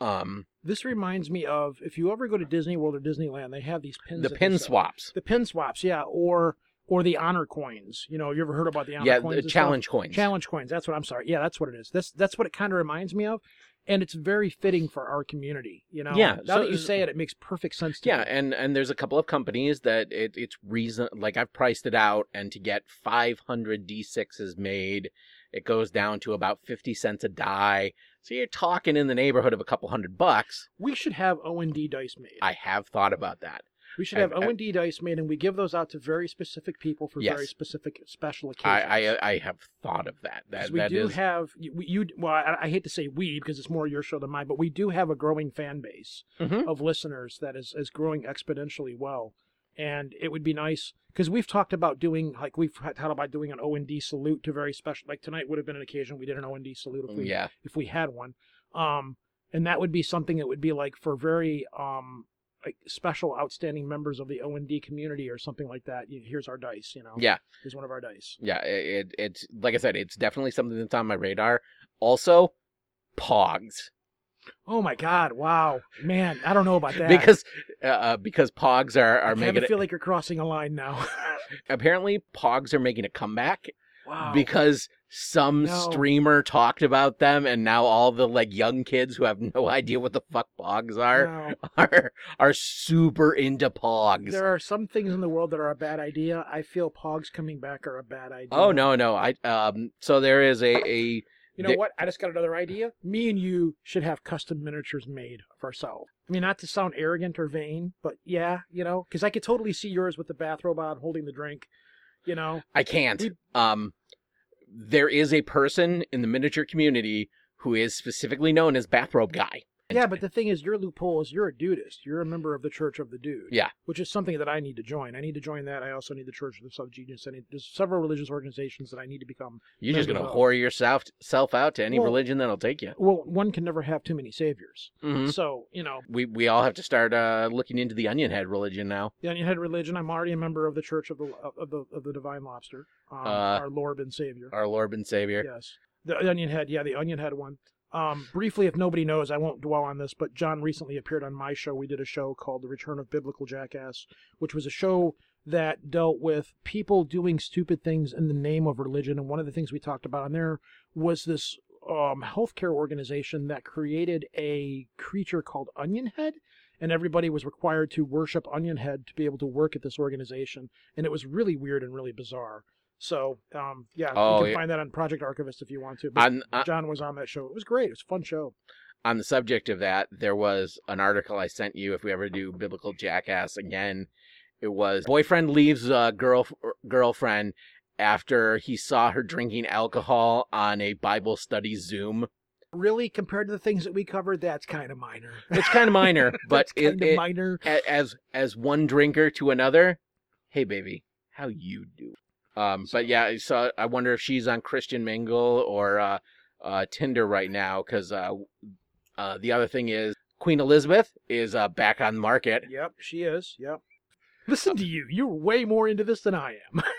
[0.00, 3.60] Um, This reminds me of if you ever go to Disney World or Disneyland, they
[3.60, 4.22] have these pins.
[4.22, 5.12] the pin swaps.
[5.14, 8.06] The pin swaps, yeah, or or the honor coins.
[8.10, 9.06] You know, you ever heard about the honor coins?
[9.06, 9.34] Yeah, coins?
[9.34, 9.52] the and stuff?
[9.52, 10.14] challenge coins.
[10.14, 10.70] Challenge coins.
[10.70, 11.24] That's what I'm sorry.
[11.28, 11.90] Yeah, that's what it is.
[11.90, 13.40] This that's what it kind of reminds me of,
[13.86, 15.84] and it's very fitting for our community.
[15.90, 16.12] You know.
[16.16, 18.24] Yeah, Now so- that you say it, it makes perfect sense to Yeah, me.
[18.28, 21.94] and and there's a couple of companies that it, it's reason like I've priced it
[21.94, 25.10] out, and to get 500 D6s made,
[25.52, 27.92] it goes down to about 50 cents a die.
[28.24, 30.70] So you're talking in the neighborhood of a couple hundred bucks.
[30.78, 32.38] We should have O and D dice made.
[32.40, 33.60] I have thought about that.
[33.98, 36.26] we should have O and D dice made, and we give those out to very
[36.26, 38.86] specific people for very specific special occasions.
[38.88, 40.44] I, I have thought of that.
[40.48, 43.38] That we that do is have you, you well I, I hate to say we
[43.40, 46.24] because it's more your show than mine but we do have a growing fan base
[46.40, 46.66] Mhm.
[46.66, 49.34] of listeners that is, is growing exponentially well
[49.76, 53.52] and it would be nice because we've talked about doing like we've thought about doing
[53.52, 56.36] an o&d salute to very special like tonight would have been an occasion we did
[56.38, 57.48] an o&d salute if we, yeah.
[57.62, 58.34] if we had one
[58.74, 59.16] um
[59.52, 62.24] and that would be something that would be like for very um
[62.64, 66.92] like special outstanding members of the o&d community or something like that here's our dice
[66.96, 67.36] you know Yeah.
[67.62, 70.78] here's one of our dice Yeah, it, it it's like I said, it's definitely something
[70.78, 71.60] that's on my radar.
[72.00, 72.52] Also,
[73.16, 73.90] Pogs.
[74.66, 77.44] Oh my god wow man i don't know about that Because
[77.82, 80.44] uh, uh, because Pogs are I are kind making it, feel like you're crossing a
[80.46, 81.04] line now.
[81.68, 83.66] apparently Pogs are making a comeback
[84.06, 84.32] wow.
[84.34, 85.90] because some No.
[85.90, 90.00] streamer talked about them and now all the like young kids who have no idea
[90.00, 91.54] what the fuck pogs are Wow.
[91.78, 95.76] are are super into pogs there are some things in the world that are a
[95.76, 96.44] bad idea.
[96.50, 98.48] I feel Pogs coming back are a bad idea.
[98.52, 101.22] oh no no i um so there is a a
[101.56, 101.92] You know They- what?
[101.98, 102.92] I just got another idea.
[103.02, 106.10] Me and you should have custom miniatures made of ourselves.
[106.28, 109.42] I mean, not to sound arrogant or vain, but yeah, you know, because I could
[109.42, 111.66] totally see yours with the bathrobe on, holding the drink.
[112.24, 113.92] You know, i can't We- um
[114.66, 119.62] there is a person in the miniature community who is specifically known as bathrobe guy
[119.90, 120.06] yeah.
[120.06, 122.04] But the thing is, your loophole is you're a dudist.
[122.06, 123.48] You're a member of the Church of the Dude.
[123.50, 123.68] Yeah.
[123.84, 125.14] Which is something that I need to join.
[125.14, 125.82] I need to join that.
[125.82, 127.26] I also need the Church of the Subgenius.
[127.28, 130.34] I need there's several religious organizations that I need to become you're just gonna not.
[130.34, 133.82] whore yourself self out to any Well- religion that'll take you well, one can never
[133.82, 134.90] have too many saviors.
[135.02, 135.32] Mhm.
[135.32, 138.46] So, you know, we we all have to start uh looking into the onion head
[138.48, 139.96] religion now the Onion Head religion.
[139.96, 142.86] I'm already a member of the Church of the of the of the Divine Lobster,
[143.10, 144.48] um, Uh, our Lord and Savior.
[144.52, 146.68] our lord and savior Yes, the Onion Head.
[146.70, 147.58] Yeah, the Onion Head one.
[147.94, 151.32] Um, briefly, if nobody knows, I won't dwell on this, but John recently appeared on
[151.32, 151.74] my show.
[151.74, 154.06] We did a show called The Return of Biblical Jackass,
[154.38, 155.14] which was a show
[155.46, 159.16] that dealt with people doing stupid things in the name of religion.
[159.16, 160.58] And one of the things we talked about on there
[160.92, 161.56] was this
[161.88, 166.34] um, healthcare organization that created a creature called Onion Head.
[166.80, 170.00] And everybody was required to worship Onion Head to be able to work at this
[170.00, 170.68] organization.
[170.96, 172.64] And it was really weird and really bizarre.
[173.04, 174.54] So, um, yeah, Oh, you can yeah.
[174.56, 176.10] find that on Project Archivist if you want to.
[176.10, 177.44] But On, uh, John was on that show.
[177.46, 177.86] It was great.
[177.88, 178.54] It was a fun show.
[179.04, 181.92] on the subject of that, there was an article I sent you.
[181.92, 184.06] If we ever do biblical jackass again,
[184.62, 186.46] it was boyfriend leaves uh, girl
[186.88, 187.52] girlfriend
[187.98, 192.26] after he saw her drinking alcohol on a Bible study Zoom.
[192.72, 195.32] Really, compared to the things that we covered, that's kind of minor.
[195.50, 197.58] It's kind of minor, but kind of minor.
[197.66, 199.98] a- as as one drinker to another,
[200.48, 202.14] hey baby, how you do?
[202.56, 206.18] Um, but yeah, so I wonder if she's on Christian Mingle or uh,
[206.62, 208.30] uh, Tinder right now because uh,
[209.18, 212.64] uh, the other thing is Queen Elizabeth is uh, back on the market.
[212.70, 213.56] Yep, she is.
[213.58, 213.80] Yep.
[214.46, 215.06] Listen to you.
[215.10, 216.82] You're way more into this than I am.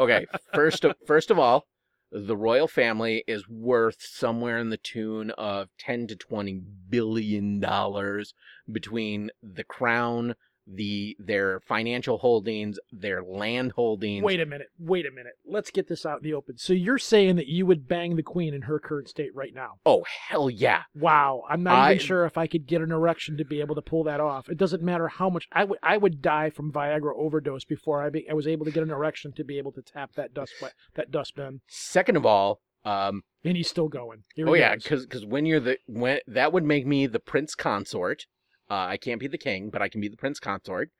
[0.00, 1.66] Okay, first of first of all,
[2.10, 8.34] the royal family is worth somewhere in the tune of ten to twenty billion dollars
[8.70, 10.34] between the crown,
[10.66, 14.22] the their financial holdings, their land holdings.
[14.24, 14.68] Wait a minute.
[14.78, 15.34] Wait a minute.
[15.46, 16.56] Let's get this out in the open.
[16.58, 19.74] So you're saying that you would bang the queen in her current state right now?
[19.84, 20.82] Oh hell yeah!
[20.94, 21.42] Wow.
[21.48, 23.82] I'm not I- even sure if I could get an erection to be able to
[23.82, 24.48] pull that off.
[24.48, 28.10] It doesn't matter how much I would I would die from Viagra overdose before I
[28.10, 30.52] be, I was able to get an erection to be able to tap that dust
[30.94, 31.60] that dustbin.
[31.66, 34.24] Second of all, um, And he's still going.
[34.34, 35.04] Here oh yeah, goes.
[35.06, 38.26] because when you're the when that would make me the prince consort.
[38.70, 40.90] Uh, I can't be the king, but I can be the prince consort.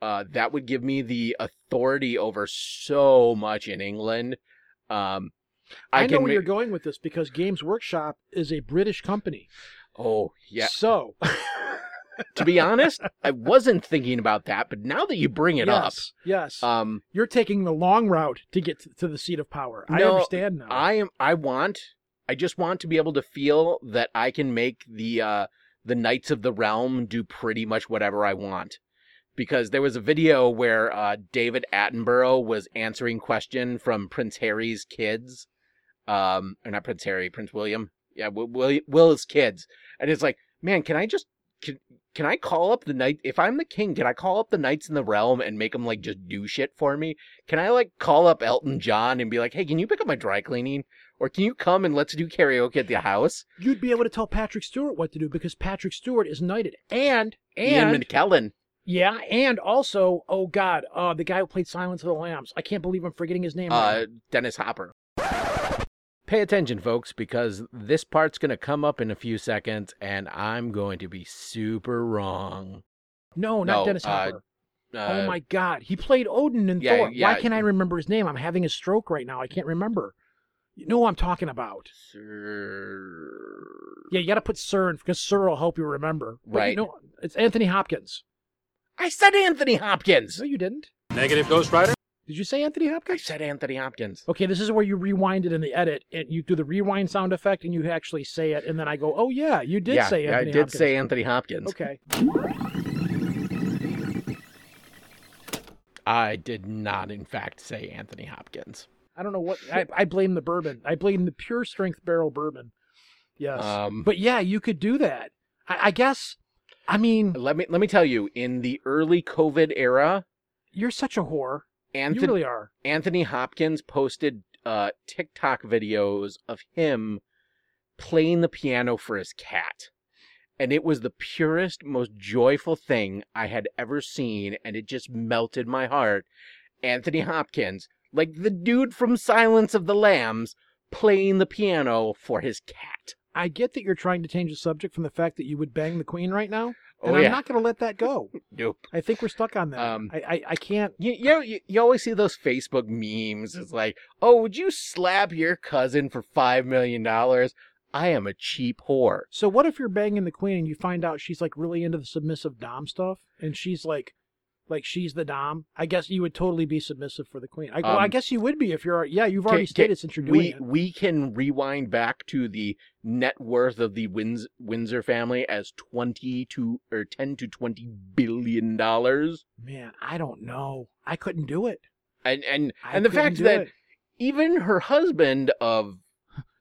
[0.00, 4.36] Uh, that would give me the authority over so much in England.
[4.88, 5.30] Um,
[5.92, 9.48] I, know where ma- you're going with this because Games Workshop is a British company.
[9.98, 10.68] Oh yeah.
[10.70, 11.16] So
[12.34, 16.12] to be honest, I wasn't thinking about that, but now that you bring it yes,
[16.24, 19.84] yes, um, you're taking the long route to get to, to the seat of power.
[19.88, 20.68] I understand now.
[20.70, 21.08] I am.
[21.18, 21.80] I want.
[22.28, 25.46] I just want to be able to feel that I can make the uh,
[25.84, 28.78] the Knights of the Realm do pretty much whatever I want.
[29.36, 34.84] Because there was a video where uh, David Attenborough was answering question from Prince Harry's
[34.84, 35.46] kids,
[36.08, 37.90] um, or not Prince Harry, Prince William.
[38.16, 39.68] Yeah, Will, Will, Will's kids,
[40.00, 41.26] and it's like, man, can I just
[41.62, 41.78] can
[42.14, 43.20] can I call up the knight?
[43.22, 45.72] If I'm the king, can I call up the knights in the realm and make
[45.72, 47.16] them like just do shit for me?
[47.46, 50.06] Can I like call up Elton John and be like, hey, can you pick up
[50.06, 50.84] my dry cleaning?
[51.20, 53.44] Or can you come and let's do karaoke at the house?
[53.58, 56.76] You'd be able to tell Patrick Stewart what to do because Patrick Stewart is knighted,
[56.90, 58.52] and Ian and McKellen.
[58.84, 62.52] yeah, and also, oh God, uh, the guy who played Silence of the Lambs.
[62.56, 63.72] I can't believe I'm forgetting his name.
[63.72, 64.04] uh, now.
[64.30, 64.92] Dennis Hopper.
[66.26, 70.28] Pay attention, folks, because this part's going to come up in a few seconds, and
[70.28, 72.82] I'm going to be super wrong.
[73.34, 74.42] no, not no, Dennis uh, Hopper.
[74.94, 77.10] Uh, oh my God, he played Odin in yeah, Thor.
[77.10, 77.28] yeah.
[77.28, 78.26] Why can't I remember his name?
[78.26, 79.40] I'm having a stroke right now.
[79.40, 80.14] I can't remember.
[80.78, 81.88] You know what I'm talking about.
[82.12, 83.58] Sir...
[84.12, 86.38] Yeah, you got to put Sir in because Sir will help you remember.
[86.46, 86.70] But Right.
[86.70, 88.22] You know, it's Anthony Hopkins.
[88.96, 90.38] I said Anthony Hopkins.
[90.38, 90.90] No, you didn't.
[91.14, 91.94] Negative Ghost Rider?
[92.28, 93.08] Did you say Anthony Hopkins?
[93.08, 93.24] I Hopkins?
[93.24, 94.24] said Anthony Hopkins.
[94.28, 97.10] Okay, this is where you rewind it in the edit, and you do the rewind
[97.10, 99.96] sound effect, and you actually say it, and then I go, "Oh yeah, you did
[99.96, 101.70] yeah, say yeah, Anthony I did Hopkins." say Anthony Hopkins.
[101.70, 101.98] Okay.
[106.06, 108.88] I did not, in fact, say Anthony Hopkins.
[109.18, 110.80] I don't know what I, I blame the bourbon.
[110.84, 112.70] I blame the pure strength barrel bourbon.
[113.36, 115.32] Yes, Um, but yeah, you could do that.
[115.68, 116.36] I, I guess.
[116.86, 120.24] I mean, let me let me tell you, in the early COVID era,
[120.72, 121.62] you're such a whore.
[121.92, 122.70] You Anthony really are.
[122.84, 127.20] Anthony Hopkins posted uh, TikTok videos of him
[127.96, 129.88] playing the piano for his cat.
[130.60, 135.08] And it was the purest, most joyful thing I had ever seen, and it just
[135.10, 136.26] melted my heart.
[136.82, 140.54] Anthony Hopkins, like the dude from Silence of the Lambs,
[140.90, 143.14] playing the piano for his cat.
[143.34, 145.74] I get that you're trying to change the subject from the fact that you would
[145.74, 148.30] bang the queen right now, Oh, and I'm not going to let that go.
[148.50, 148.78] Nope.
[148.92, 149.78] I think we're stuck on that.
[149.78, 150.92] Um, I, I I can't.
[150.98, 153.54] You, you, know, you, you always see those Facebook memes.
[153.54, 157.06] It's like, oh, would you slap your cousin for $5 million?
[157.06, 159.20] I am a cheap whore.
[159.30, 161.98] So what if you're banging the queen and you find out she's like really into
[161.98, 164.14] the submissive dom stuff, and she's like,
[164.70, 165.64] like she's the dom?
[165.76, 167.70] I guess you would totally be submissive for the queen.
[167.72, 169.04] I, well, I Um, guess you would be if you're.
[169.04, 170.60] Yeah, you've already Ca- ca- stated since you're doing we it.
[170.60, 176.44] we can rewind back to the net worth of the Wins- Windsor family as 20
[176.46, 179.44] to or 10 to 20 billion dollars.
[179.62, 180.88] Man, I don't know.
[181.06, 181.80] I couldn't do it.
[182.24, 183.68] And and I and the fact that it.
[184.18, 185.98] even her husband of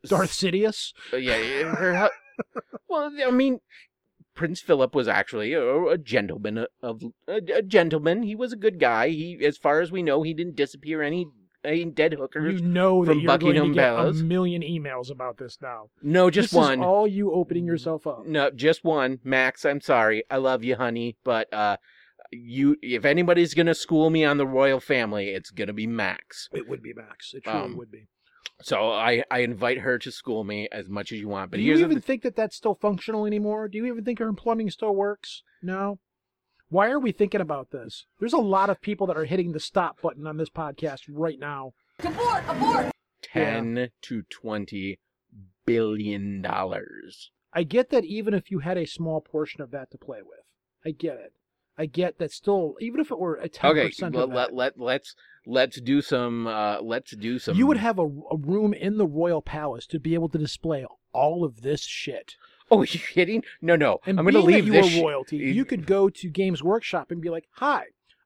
[0.05, 0.93] Darth Sidious.
[1.11, 2.09] Uh, yeah, her
[2.87, 3.59] well, I mean,
[4.37, 8.23] Prince Philip was actually a, a gentleman of a, a gentleman.
[8.23, 9.09] He was a good guy.
[9.09, 11.25] He, as far as we know, he didn't disappear any,
[11.65, 12.61] any dead hookers.
[12.61, 15.89] You know that you're going Buckingham to get a million emails about this now.
[16.01, 16.79] no, just this one.
[16.79, 18.25] Is all you opening yourself up.
[18.25, 19.19] No, just one.
[19.25, 20.23] Max, I'm sorry.
[20.31, 21.77] I love you, honey, but uh
[22.31, 25.87] you if anybody's going to school me on the royal family, it's going to be
[25.87, 26.49] Max.
[26.53, 27.33] It would be Max.
[27.33, 28.07] It truly Um, would be.
[28.61, 31.51] So I I invite her to school me as much as you want.
[31.51, 33.67] But Do you the even think that that's still functional anymore?
[33.67, 35.43] Do you even think her plumbing still works?
[35.61, 35.99] No.
[36.69, 38.05] Why are we thinking about this?
[38.19, 41.39] There's a lot of people that are hitting the stop button on this podcast right
[41.39, 41.73] now.
[43.21, 44.99] 10 to 20
[45.65, 47.31] billion dollars.
[47.53, 50.45] I get that even if you had a small portion of that to play with.
[50.85, 51.33] I get it.
[51.77, 54.53] I get that still, even if it were a 10% Okay, of let, that, let,
[54.53, 58.73] let, let's let's do some uh let's do some you would have a, a room
[58.73, 62.33] in the royal palace to be able to display all of this shit.
[62.69, 63.43] Oh, are you kidding?
[63.61, 63.99] No, no.
[64.05, 66.09] And I'm going to being that leave you this were sh- royalty, you could go
[66.09, 67.83] to Games Workshop and be like, "Hi,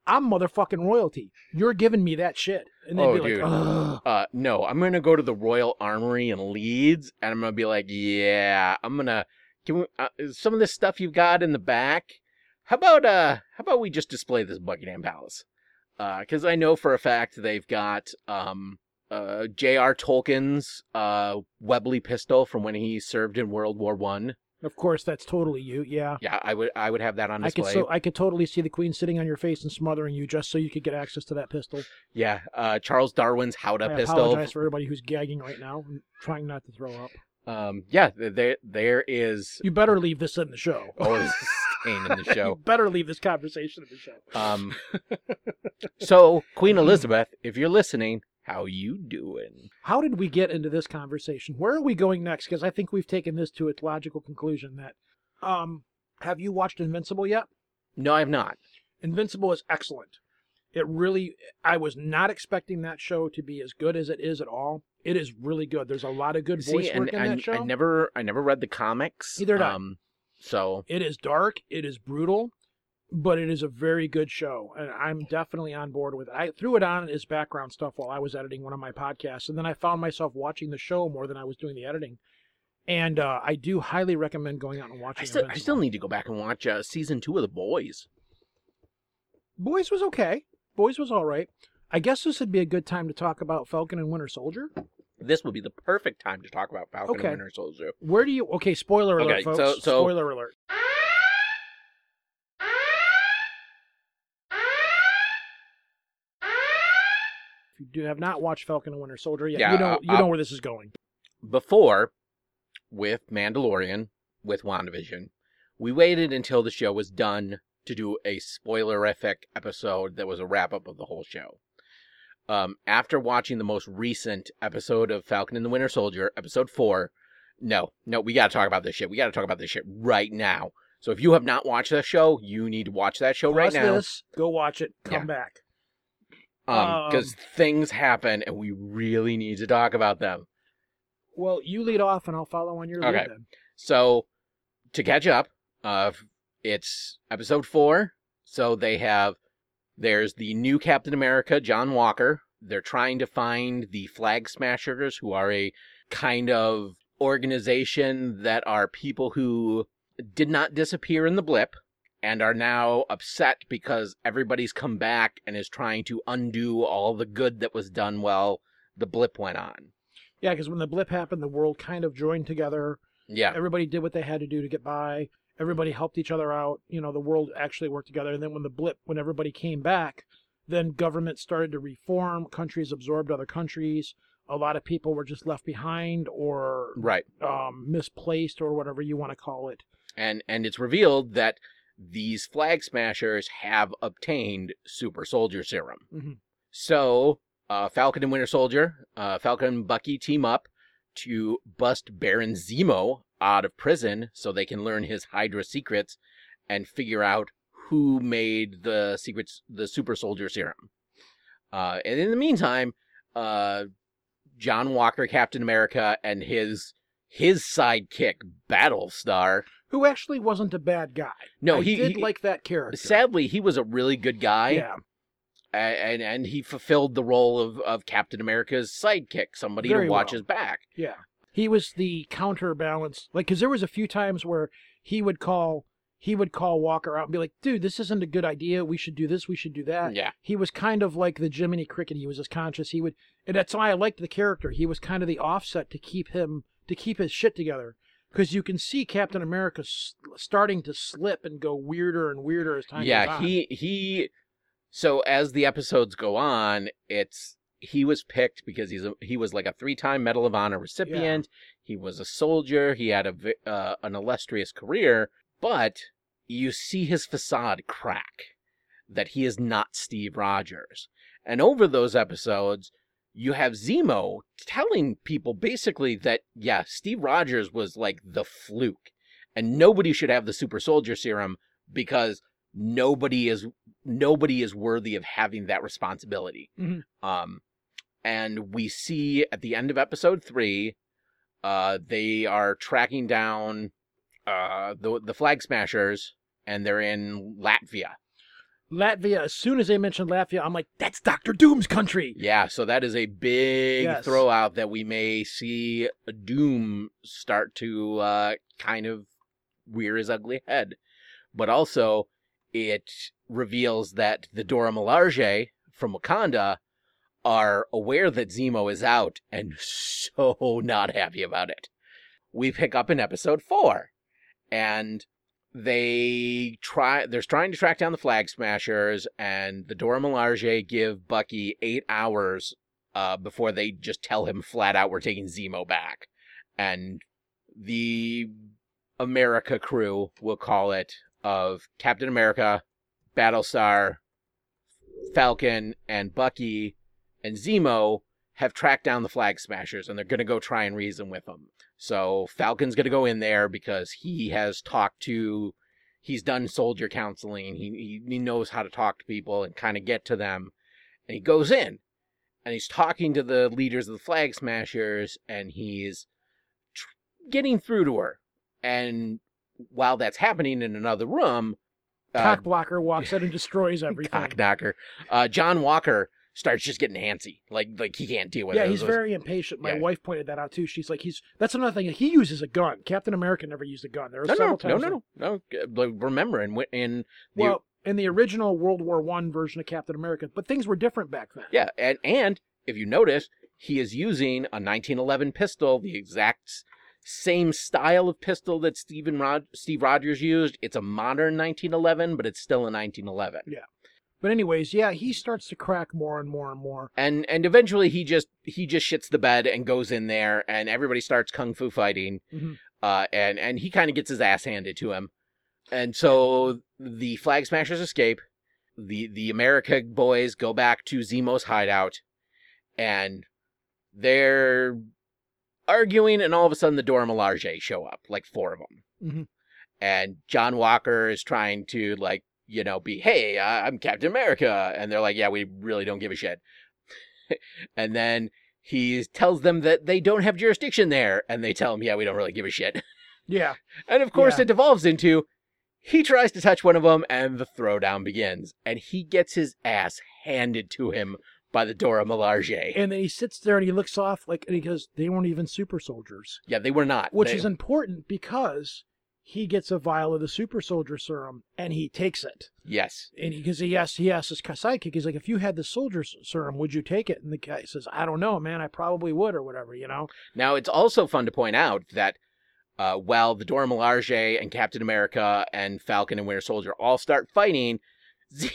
[0.08, 1.32] I'm motherfucking royalty.
[1.54, 3.42] You're giving me that shit," and they'd Oh, be dude.
[3.44, 7.40] like, "Ugh." Uh, no, I'm gonna go to the Royal Armory in Leeds, and I'm
[7.42, 9.26] gonna be like, yeah, I'm gonna.
[9.66, 12.14] Can we, uh, some of this stuff you've got in the back?
[12.72, 15.44] How about uh, how about we just display this Buckingham Palace?
[16.00, 18.80] Uh, because I know for a fact they've got um
[19.12, 19.94] uh J.R.
[19.94, 24.36] Tolkien's uh Webley pistol from when he served in World War One.
[24.64, 25.84] Of course, that's totally you.
[25.86, 26.16] Yeah.
[26.22, 27.74] Yeah, I would I would have that on I display.
[27.74, 30.26] could so I could totally see the queen sitting on your face and smothering you
[30.26, 31.84] just so you could get access to that pistol.
[32.14, 34.18] yeah, uh, Charles Darwin's Howdah I pistol.
[34.18, 37.12] apologize for everybody who's gagging right now and trying not to throw up.
[37.48, 39.60] Um, yeah, there there is.
[39.62, 40.92] You better leave this in the show.
[41.00, 41.30] Oh,
[41.82, 42.56] staying in the show.
[42.56, 44.40] better leave this conversation in the show.
[44.40, 44.76] Um,
[46.00, 49.70] so Queen Elizabeth, if you're listening, how you doing?
[49.84, 51.56] How did we get into this conversation?
[51.58, 52.46] Where are we going next?
[52.46, 54.94] Because I think we've taken this to its logical conclusion that,
[55.48, 55.84] um,
[56.22, 57.46] have you watched Invincible yet?
[57.96, 58.58] No, I have not.
[59.02, 60.18] Invincible is excellent.
[60.74, 64.40] It really, I was not expecting that show to be as good as it is
[64.40, 64.84] at all.
[65.04, 65.88] It is really good.
[65.88, 67.54] There's a lot of good voice See, and work in I, that show.
[67.54, 69.38] I never, I never read the comics.
[69.40, 69.64] Neither did.
[69.64, 69.98] Um,
[70.42, 71.58] so It is dark.
[71.70, 72.50] It is brutal,
[73.12, 76.34] but it is a very good show, and I'm definitely on board with it.
[76.36, 79.50] I threw it on as background stuff while I was editing one of my podcasts,
[79.50, 82.18] and then I found myself watching the show more than I was doing the editing.
[82.88, 85.22] And uh, I do highly recommend going out and watching.
[85.22, 87.48] I still, I still need to go back and watch uh, season two of The
[87.48, 88.08] Boys.
[89.58, 90.44] Boys was okay.
[90.76, 91.48] Boys was all right.
[91.92, 94.70] I guess this would be a good time to talk about Falcon and Winter Soldier.
[95.22, 97.28] This would be the perfect time to talk about Falcon Okay.
[97.30, 97.92] and Winter Soldier.
[98.00, 98.48] Where do you?
[98.48, 99.58] Okay, spoiler alert, Okay, folks.
[99.58, 100.56] so- so- spoiler alert.
[106.44, 109.98] If you do have not watched Falcon and Winter Soldier yet, Yeah, you know uh,
[110.02, 110.92] you know uh, where this is going.
[111.48, 112.12] Before,
[112.92, 114.10] with Mandalorian,
[114.44, 115.30] with WandaVision,
[115.80, 120.46] we waited until the show was done to do a spoilerific episode that was a
[120.46, 121.60] wrap up of the whole show.
[122.52, 127.12] Um, after watching the most recent episode of Falcon and the Winter Soldier, episode four,
[127.62, 129.10] no, no, we got to talk about this shit.
[129.10, 130.72] We got to talk about this shit right now.
[131.00, 133.72] So if you have not watched that show, you need to watch that show right
[133.72, 133.96] now.
[133.96, 135.24] this, go watch it, come Yeah.
[135.24, 135.60] back.
[136.68, 140.48] Um, because Um, things happen and we really need to talk about them.
[141.38, 143.22] Well, you lead off, and I'll follow on your Okay.
[143.22, 143.30] lead.
[143.30, 143.46] Then.
[143.78, 144.28] So
[144.92, 145.48] to catch up,
[145.86, 146.12] uh,
[146.64, 148.12] it's episode four.
[148.44, 149.36] So they have
[150.02, 152.42] there's the new Captain America, John Walker.
[152.62, 155.72] They're trying to find the Flag Smashers, who are a
[156.10, 159.86] kind of organization that are people who
[160.34, 161.76] did not disappear in the blip
[162.24, 167.26] and are now upset because everybody's come back and is trying to undo all the
[167.26, 168.62] good that was done while
[168.98, 169.92] the blip went on.
[170.42, 172.98] Yeah, because when the blip happened, the world kind of joined together.
[173.28, 173.54] Yeah.
[173.56, 175.30] Everybody did what they had to do to get by.
[175.62, 176.82] Everybody helped each other out.
[176.90, 178.34] You know, the world actually worked together.
[178.34, 180.24] And then when the blip, when everybody came back,
[180.68, 182.48] then government started to reform.
[182.52, 184.16] Countries absorbed other countries.
[184.50, 187.24] A lot of people were just left behind or Right.
[187.42, 189.84] um, misplaced or whatever you want to call it.
[190.18, 191.58] and and it's revealed that
[191.98, 196.00] these flag smashers have obtained super soldier serum.
[196.14, 196.38] Mhm.
[196.72, 200.68] So uh, Falcon and Winter Soldier, uh, Falcon and Bucky team up
[201.16, 206.18] to bust Baron Zemo out of prison so they can learn his Hydra secrets
[206.70, 207.50] and figure out
[207.90, 210.90] who made the secrets, the super soldier serum.
[211.74, 212.94] Uh, and in the meantime,
[213.36, 213.86] uh,
[214.58, 216.94] John Walker, Captain America, and his
[217.28, 218.36] his sidekick
[218.70, 221.32] Battlestar Who actually wasn't a bad guy.
[221.62, 222.98] no, I he, did he- like that character.
[222.98, 224.72] sadly he was a really good guy.
[224.72, 224.96] yeah,
[225.74, 230.12] a- and and he fulfilled the role of, of Captain America's sidekick, somebody Very to
[230.12, 230.40] watch well.
[230.40, 230.80] his back.
[230.96, 231.16] yeah.
[231.52, 233.30] He was the counterbalance.
[233.34, 234.70] Like, because there was a few times where
[235.04, 235.86] he would call
[236.22, 238.86] he would call Walker out and be like, "Dude, this isn't a good idea.
[238.86, 239.48] We should do this.
[239.48, 240.32] We should do that." Yeah.
[240.40, 242.18] He was kind of like the Jiminy Cricket.
[242.18, 242.92] He was as conscious.
[242.92, 243.16] He would,
[243.48, 244.70] and that's why I liked the character.
[244.70, 247.96] He was kind of the offset to keep him to keep his shit together.
[248.32, 249.84] Because you can see Captain America
[250.38, 254.30] starting to slip and go weirder and weirder as time goes yeah, he he.
[254.92, 259.54] So as the episodes go on, it's he was picked because he's a, he was
[259.54, 261.50] like a three-time Medal of Honor recipient.
[261.84, 262.94] He was a soldier.
[262.94, 265.30] He had a uh, an illustrious career,
[265.60, 265.98] but
[266.48, 268.56] you see his facade crack.
[269.10, 271.10] That he is not Steve Rogers,
[271.44, 272.92] and over those episodes,
[273.34, 279.10] you have Zemo telling people basically that yeah, Steve Rogers was like the fluke,
[279.54, 281.58] and nobody should have the super soldier serum
[281.92, 282.42] because
[282.74, 283.68] nobody is
[284.06, 286.70] nobody is worthy of having that responsibility.
[286.80, 287.04] Mhm.
[287.22, 287.62] Um,
[288.24, 290.96] and we see at the end of episode three,
[291.64, 293.92] uh, they are tracking down
[294.48, 298.14] uh the the flag smashers, and they're in Latvia.
[298.92, 299.40] Latvia.
[299.44, 303.04] As soon as they mentioned Latvia, I'm like, "That's Doctor Doom's country." Yeah, so that
[303.04, 304.26] is a big Yes.
[304.26, 306.10] throw out that we may see
[306.44, 309.28] Doom start to uh, kind of
[309.90, 310.96] rear his ugly head.
[311.54, 312.28] But also,
[312.74, 313.10] it
[313.48, 316.78] reveals that the Dora Milaje from Wakanda
[317.44, 321.90] are aware that Zemo is out and so not happy about it.
[322.54, 324.10] We pick up in episode four,
[324.72, 325.26] and
[325.74, 331.28] they try they're trying to track down the flag smashers and the Dora Milaje give
[331.30, 332.76] Bucky eight hours
[333.16, 336.28] uh, before they just tell him flat out we're taking Zemo back.
[336.78, 337.22] And
[337.80, 338.50] the
[339.20, 341.14] America crew, we'll call it,
[341.44, 342.82] of Captain America,
[343.36, 344.16] Battlestar,
[345.34, 346.96] Falcon, and Bucky
[347.44, 348.22] and Zemo
[348.56, 351.46] have tracked down the flag smashers and they're going to go try and reason with
[351.46, 351.68] them.
[351.98, 355.74] So Falcon's going to go in there because he has talked to,
[356.22, 357.76] he's done soldier counseling.
[357.76, 360.72] He, he, he knows how to talk to people and kind of get to them.
[361.28, 362.00] And he goes in
[362.66, 366.28] and he's talking to the leaders of the flag smashers and he's
[366.94, 367.08] tr-
[367.50, 368.40] getting through to her.
[368.84, 369.40] And
[369.90, 371.76] while that's happening in another room,
[372.34, 374.32] uh, Cock blocker walks in and destroys everything.
[374.32, 374.96] cock knocker,
[375.30, 377.60] uh, John Walker starts just getting antsy.
[377.70, 378.86] Like like he can't deal with Yeah, it.
[378.86, 379.82] Yeah, he's very impatient.
[379.82, 380.00] My Yeah.
[380.00, 380.86] wife pointed that out too.
[380.86, 382.12] She's like, he's that's another thing.
[382.12, 382.98] He uses a gun.
[383.06, 384.32] Captain America never used a gun.
[384.32, 385.02] There were No, no, several no, times.
[385.02, 386.04] no, no, no.
[386.04, 387.18] Like, Remember, in in
[387.56, 390.96] the Well, in the original World War One version of Captain America, but things were
[390.96, 391.66] different back then.
[391.72, 393.48] yeah, and and if you notice,
[393.78, 396.84] he is using a 1911 pistol, the exact
[397.24, 400.78] same style of pistol that Steven Rod- Steve Rogers used.
[400.82, 403.62] It's a modern 1911, but it's still a 1911.
[404.42, 407.12] But anyways, yeah, he starts to crack more and more and more.
[407.16, 410.90] And and eventually he just he just shits the bed and goes in there, and
[410.90, 412.42] everybody starts kung fu fighting.
[412.52, 412.78] Mhm.
[413.04, 415.30] Uh, and and he kind of gets his ass handed to him,
[415.92, 418.42] and so the flag smashers escape.
[418.98, 422.22] The the America boys go back to Zemo's hideout,
[422.98, 423.46] and
[424.14, 424.98] they're
[425.88, 429.04] arguing, and all of a sudden the Dora Milaje show up, like four of them,
[429.24, 429.48] Mhm.
[430.00, 435.12] and John Walker is trying to like you know be hey I'm Captain America, and
[435.12, 436.60] they're like yeah we really don't give a shit,
[437.98, 438.50] and then
[438.82, 442.26] he tells them that they don't have jurisdiction there, and they tell him yeah we
[442.26, 443.04] don't really give a shit.
[443.48, 443.74] Yeah,
[444.08, 444.62] And of course, Yeah.
[444.62, 445.46] it devolves into
[446.00, 448.74] he tries to touch one of them, and the throwdown begins.
[448.86, 451.36] And he gets his ass handed to him
[451.74, 452.94] by the Dora Milaje.
[452.96, 455.48] and then he sits there and he looks off like and he goes, "They weren't
[455.48, 457.34] even super soldiers," yeah, they were not.
[457.34, 459.04] which They- is important because
[459.52, 462.70] he gets a vial of the super soldier serum and he takes it.
[462.86, 463.32] yes.
[463.38, 465.84] And he because he, asks, he asks his sidekick, he's like, "If you had the
[465.84, 468.80] soldier serum, would you take it?" And the guy says, "I don't know, man.
[468.80, 472.38] I probably would, or whatever, you know." Now, it's also fun to point out that
[472.98, 477.50] uh, while the Dora Milaje and Captain America and Falcon and Winter Soldier all start
[477.54, 478.00] fighting,
[478.56, 478.72] Z-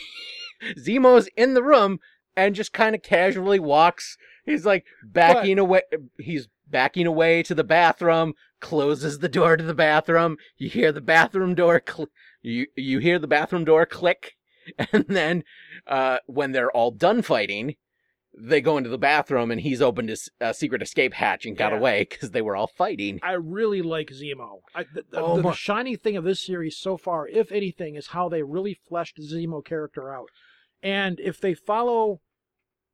[0.78, 2.00] Zemo's in the room
[2.36, 4.18] and just kind of casually walks.
[4.44, 5.82] He's like backing away.
[6.18, 10.36] He's backing away to the bathroom, closes the door to the bathroom.
[10.56, 12.08] You hear the bathroom door cl-
[12.42, 14.36] you you hear the bathroom door click,
[14.92, 15.44] and then
[15.86, 17.76] uh, when they're all done fighting,
[18.38, 21.72] they go into the bathroom and he's opened his uh, secret escape hatch and got
[21.72, 21.78] Yeah.
[21.78, 23.18] away because they were all fighting.
[23.22, 24.60] I really like Zemo.
[24.74, 27.94] I, the, the, Oh the my- shiny thing of this series so far, if anything,
[27.96, 30.28] is how they really fleshed Zemo character out.
[30.82, 32.20] And if they follow,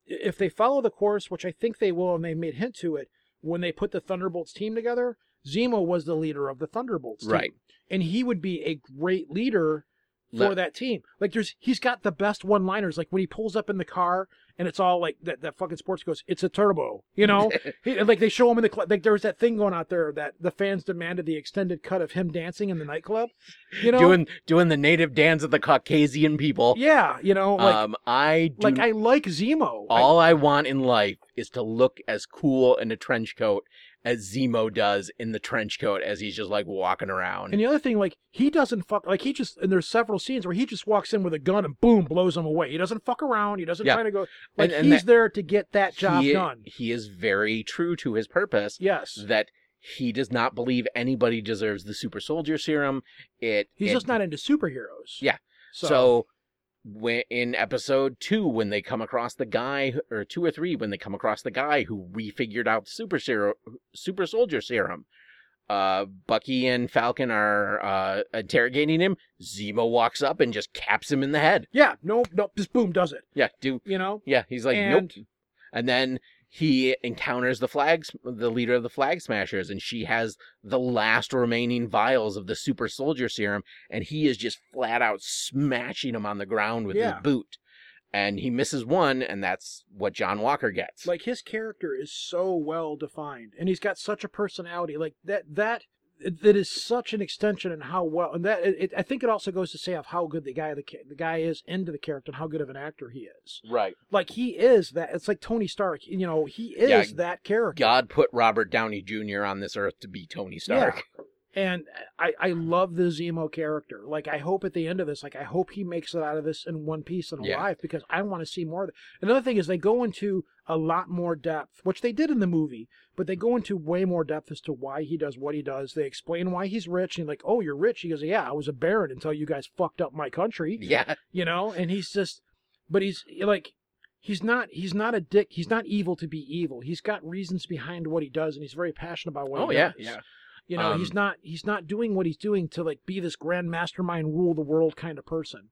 [0.06, 2.96] if they follow the course, which I think they will, and they made hint to
[2.96, 3.08] it
[3.42, 7.32] when they put the Thunderbolts team together, Zemo was the leader of the Thunderbolts team.
[7.32, 7.52] Right.
[7.90, 9.84] and he would be a great leader
[10.34, 11.02] for that team.
[11.20, 12.96] Like there's, he's got the best one-liners.
[12.96, 14.28] Like when he pulls up in the car
[14.58, 15.40] and it's all like that.
[15.42, 17.50] That fucking sports goes, it's a turbo, you know.
[17.84, 18.90] he, like they show him in the club.
[18.90, 22.02] Like there was that thing going out there that the fans demanded the extended cut
[22.02, 23.30] of him dancing in the nightclub.
[23.82, 26.74] You know, doing doing the native dance of the Caucasian people.
[26.76, 29.86] yeah, you know, like um, I do like I like Zemo.
[29.90, 33.64] I- all I want in life is to look as cool in a trench coat
[34.04, 37.52] as Zemo does in the trench coat as he's just like walking around.
[37.52, 39.06] And the other thing, like he doesn't fuck.
[39.06, 41.64] Like he just and there's several scenes where he just walks in with a gun
[41.64, 42.70] and boom blows them away.
[42.70, 43.58] He doesn't fuck around.
[43.60, 43.94] He doesn't Yeah.
[43.94, 44.20] try to go.
[44.56, 46.62] Like And- and he's that- there to get that job he, done.
[46.64, 51.84] he is very true to his purpose Yes, that he does not believe anybody deserves
[51.84, 53.02] the super soldier serum.
[53.40, 55.20] It he's it- just not into superheroes.
[55.20, 55.38] Yeah.
[55.72, 56.26] So, So,
[57.30, 60.98] in episode two, when they come across the guy, or two or three, when they
[60.98, 63.54] come across the guy who refigured out super serum,
[63.94, 65.04] super soldier serum,
[65.70, 69.16] uh, Bucky and Falcon are uh, interrogating him.
[69.40, 71.66] Zemo walks up and just caps him in the head.
[71.72, 73.22] yeah, no, no, just boom does it.
[73.34, 74.42] Yeah, do You know, yeah.
[74.48, 75.26] He's like, And- nope.
[75.72, 76.18] And then
[76.54, 81.32] he encounters the flags, the leader of the Flag Smashers, and she has the last
[81.32, 86.26] remaining vials of the super soldier serum, and he is just flat out smashing him
[86.26, 87.14] on the ground with Yeah.
[87.14, 87.56] his boot.
[88.12, 91.06] And he misses one, and that's what John Walker gets.
[91.06, 94.98] like his character is so well defined, and he's got such a personality.
[94.98, 95.84] Like that, that
[96.24, 99.50] that is such an extension and how well, and that it, I think it also
[99.50, 102.30] goes to say of how good the guy the, the guy is into the character
[102.30, 103.60] and how good of an actor he is.
[103.70, 103.94] right.
[104.10, 105.10] Like he is that.
[105.12, 106.00] It's like Tony Stark.
[106.06, 107.80] You know, he is Yeah, that character.
[107.80, 109.44] God put Robert Downey Jr.
[109.44, 111.04] on this earth to be Tony Stark.
[111.54, 111.82] And
[112.18, 114.00] uh, I, I love the Zemo character.
[114.06, 116.38] Like I hope at the end of this, like I hope he makes it out
[116.38, 117.56] of this in one piece and Yeah.
[117.58, 118.84] alive because I want to see more.
[118.84, 118.94] of it.
[119.20, 122.46] Another thing is they go into a lot more depth, which they did in the
[122.46, 125.60] movie, but they go into way more depth as to why he does what he
[125.62, 125.92] does.
[125.92, 128.00] They explain why he's rich and like, oh, you're rich.
[128.00, 130.78] He goes, yeah, I was a baron until you guys fucked up my country.
[130.80, 131.16] Yeah.
[131.32, 132.40] You know, and he's just,
[132.88, 133.72] but he's like.
[134.24, 134.68] He's not.
[134.70, 135.48] He's not a dick.
[135.50, 136.78] He's not evil to be evil.
[136.78, 139.76] He's got reasons behind what he does, and he's very passionate about what Oh he
[139.76, 139.88] yeah.
[139.98, 140.06] does.
[140.06, 140.20] Yeah.
[140.66, 143.36] You know, Um, he's not he's not doing what he's doing to like be this
[143.36, 145.70] grand mastermind rule the world kind of person.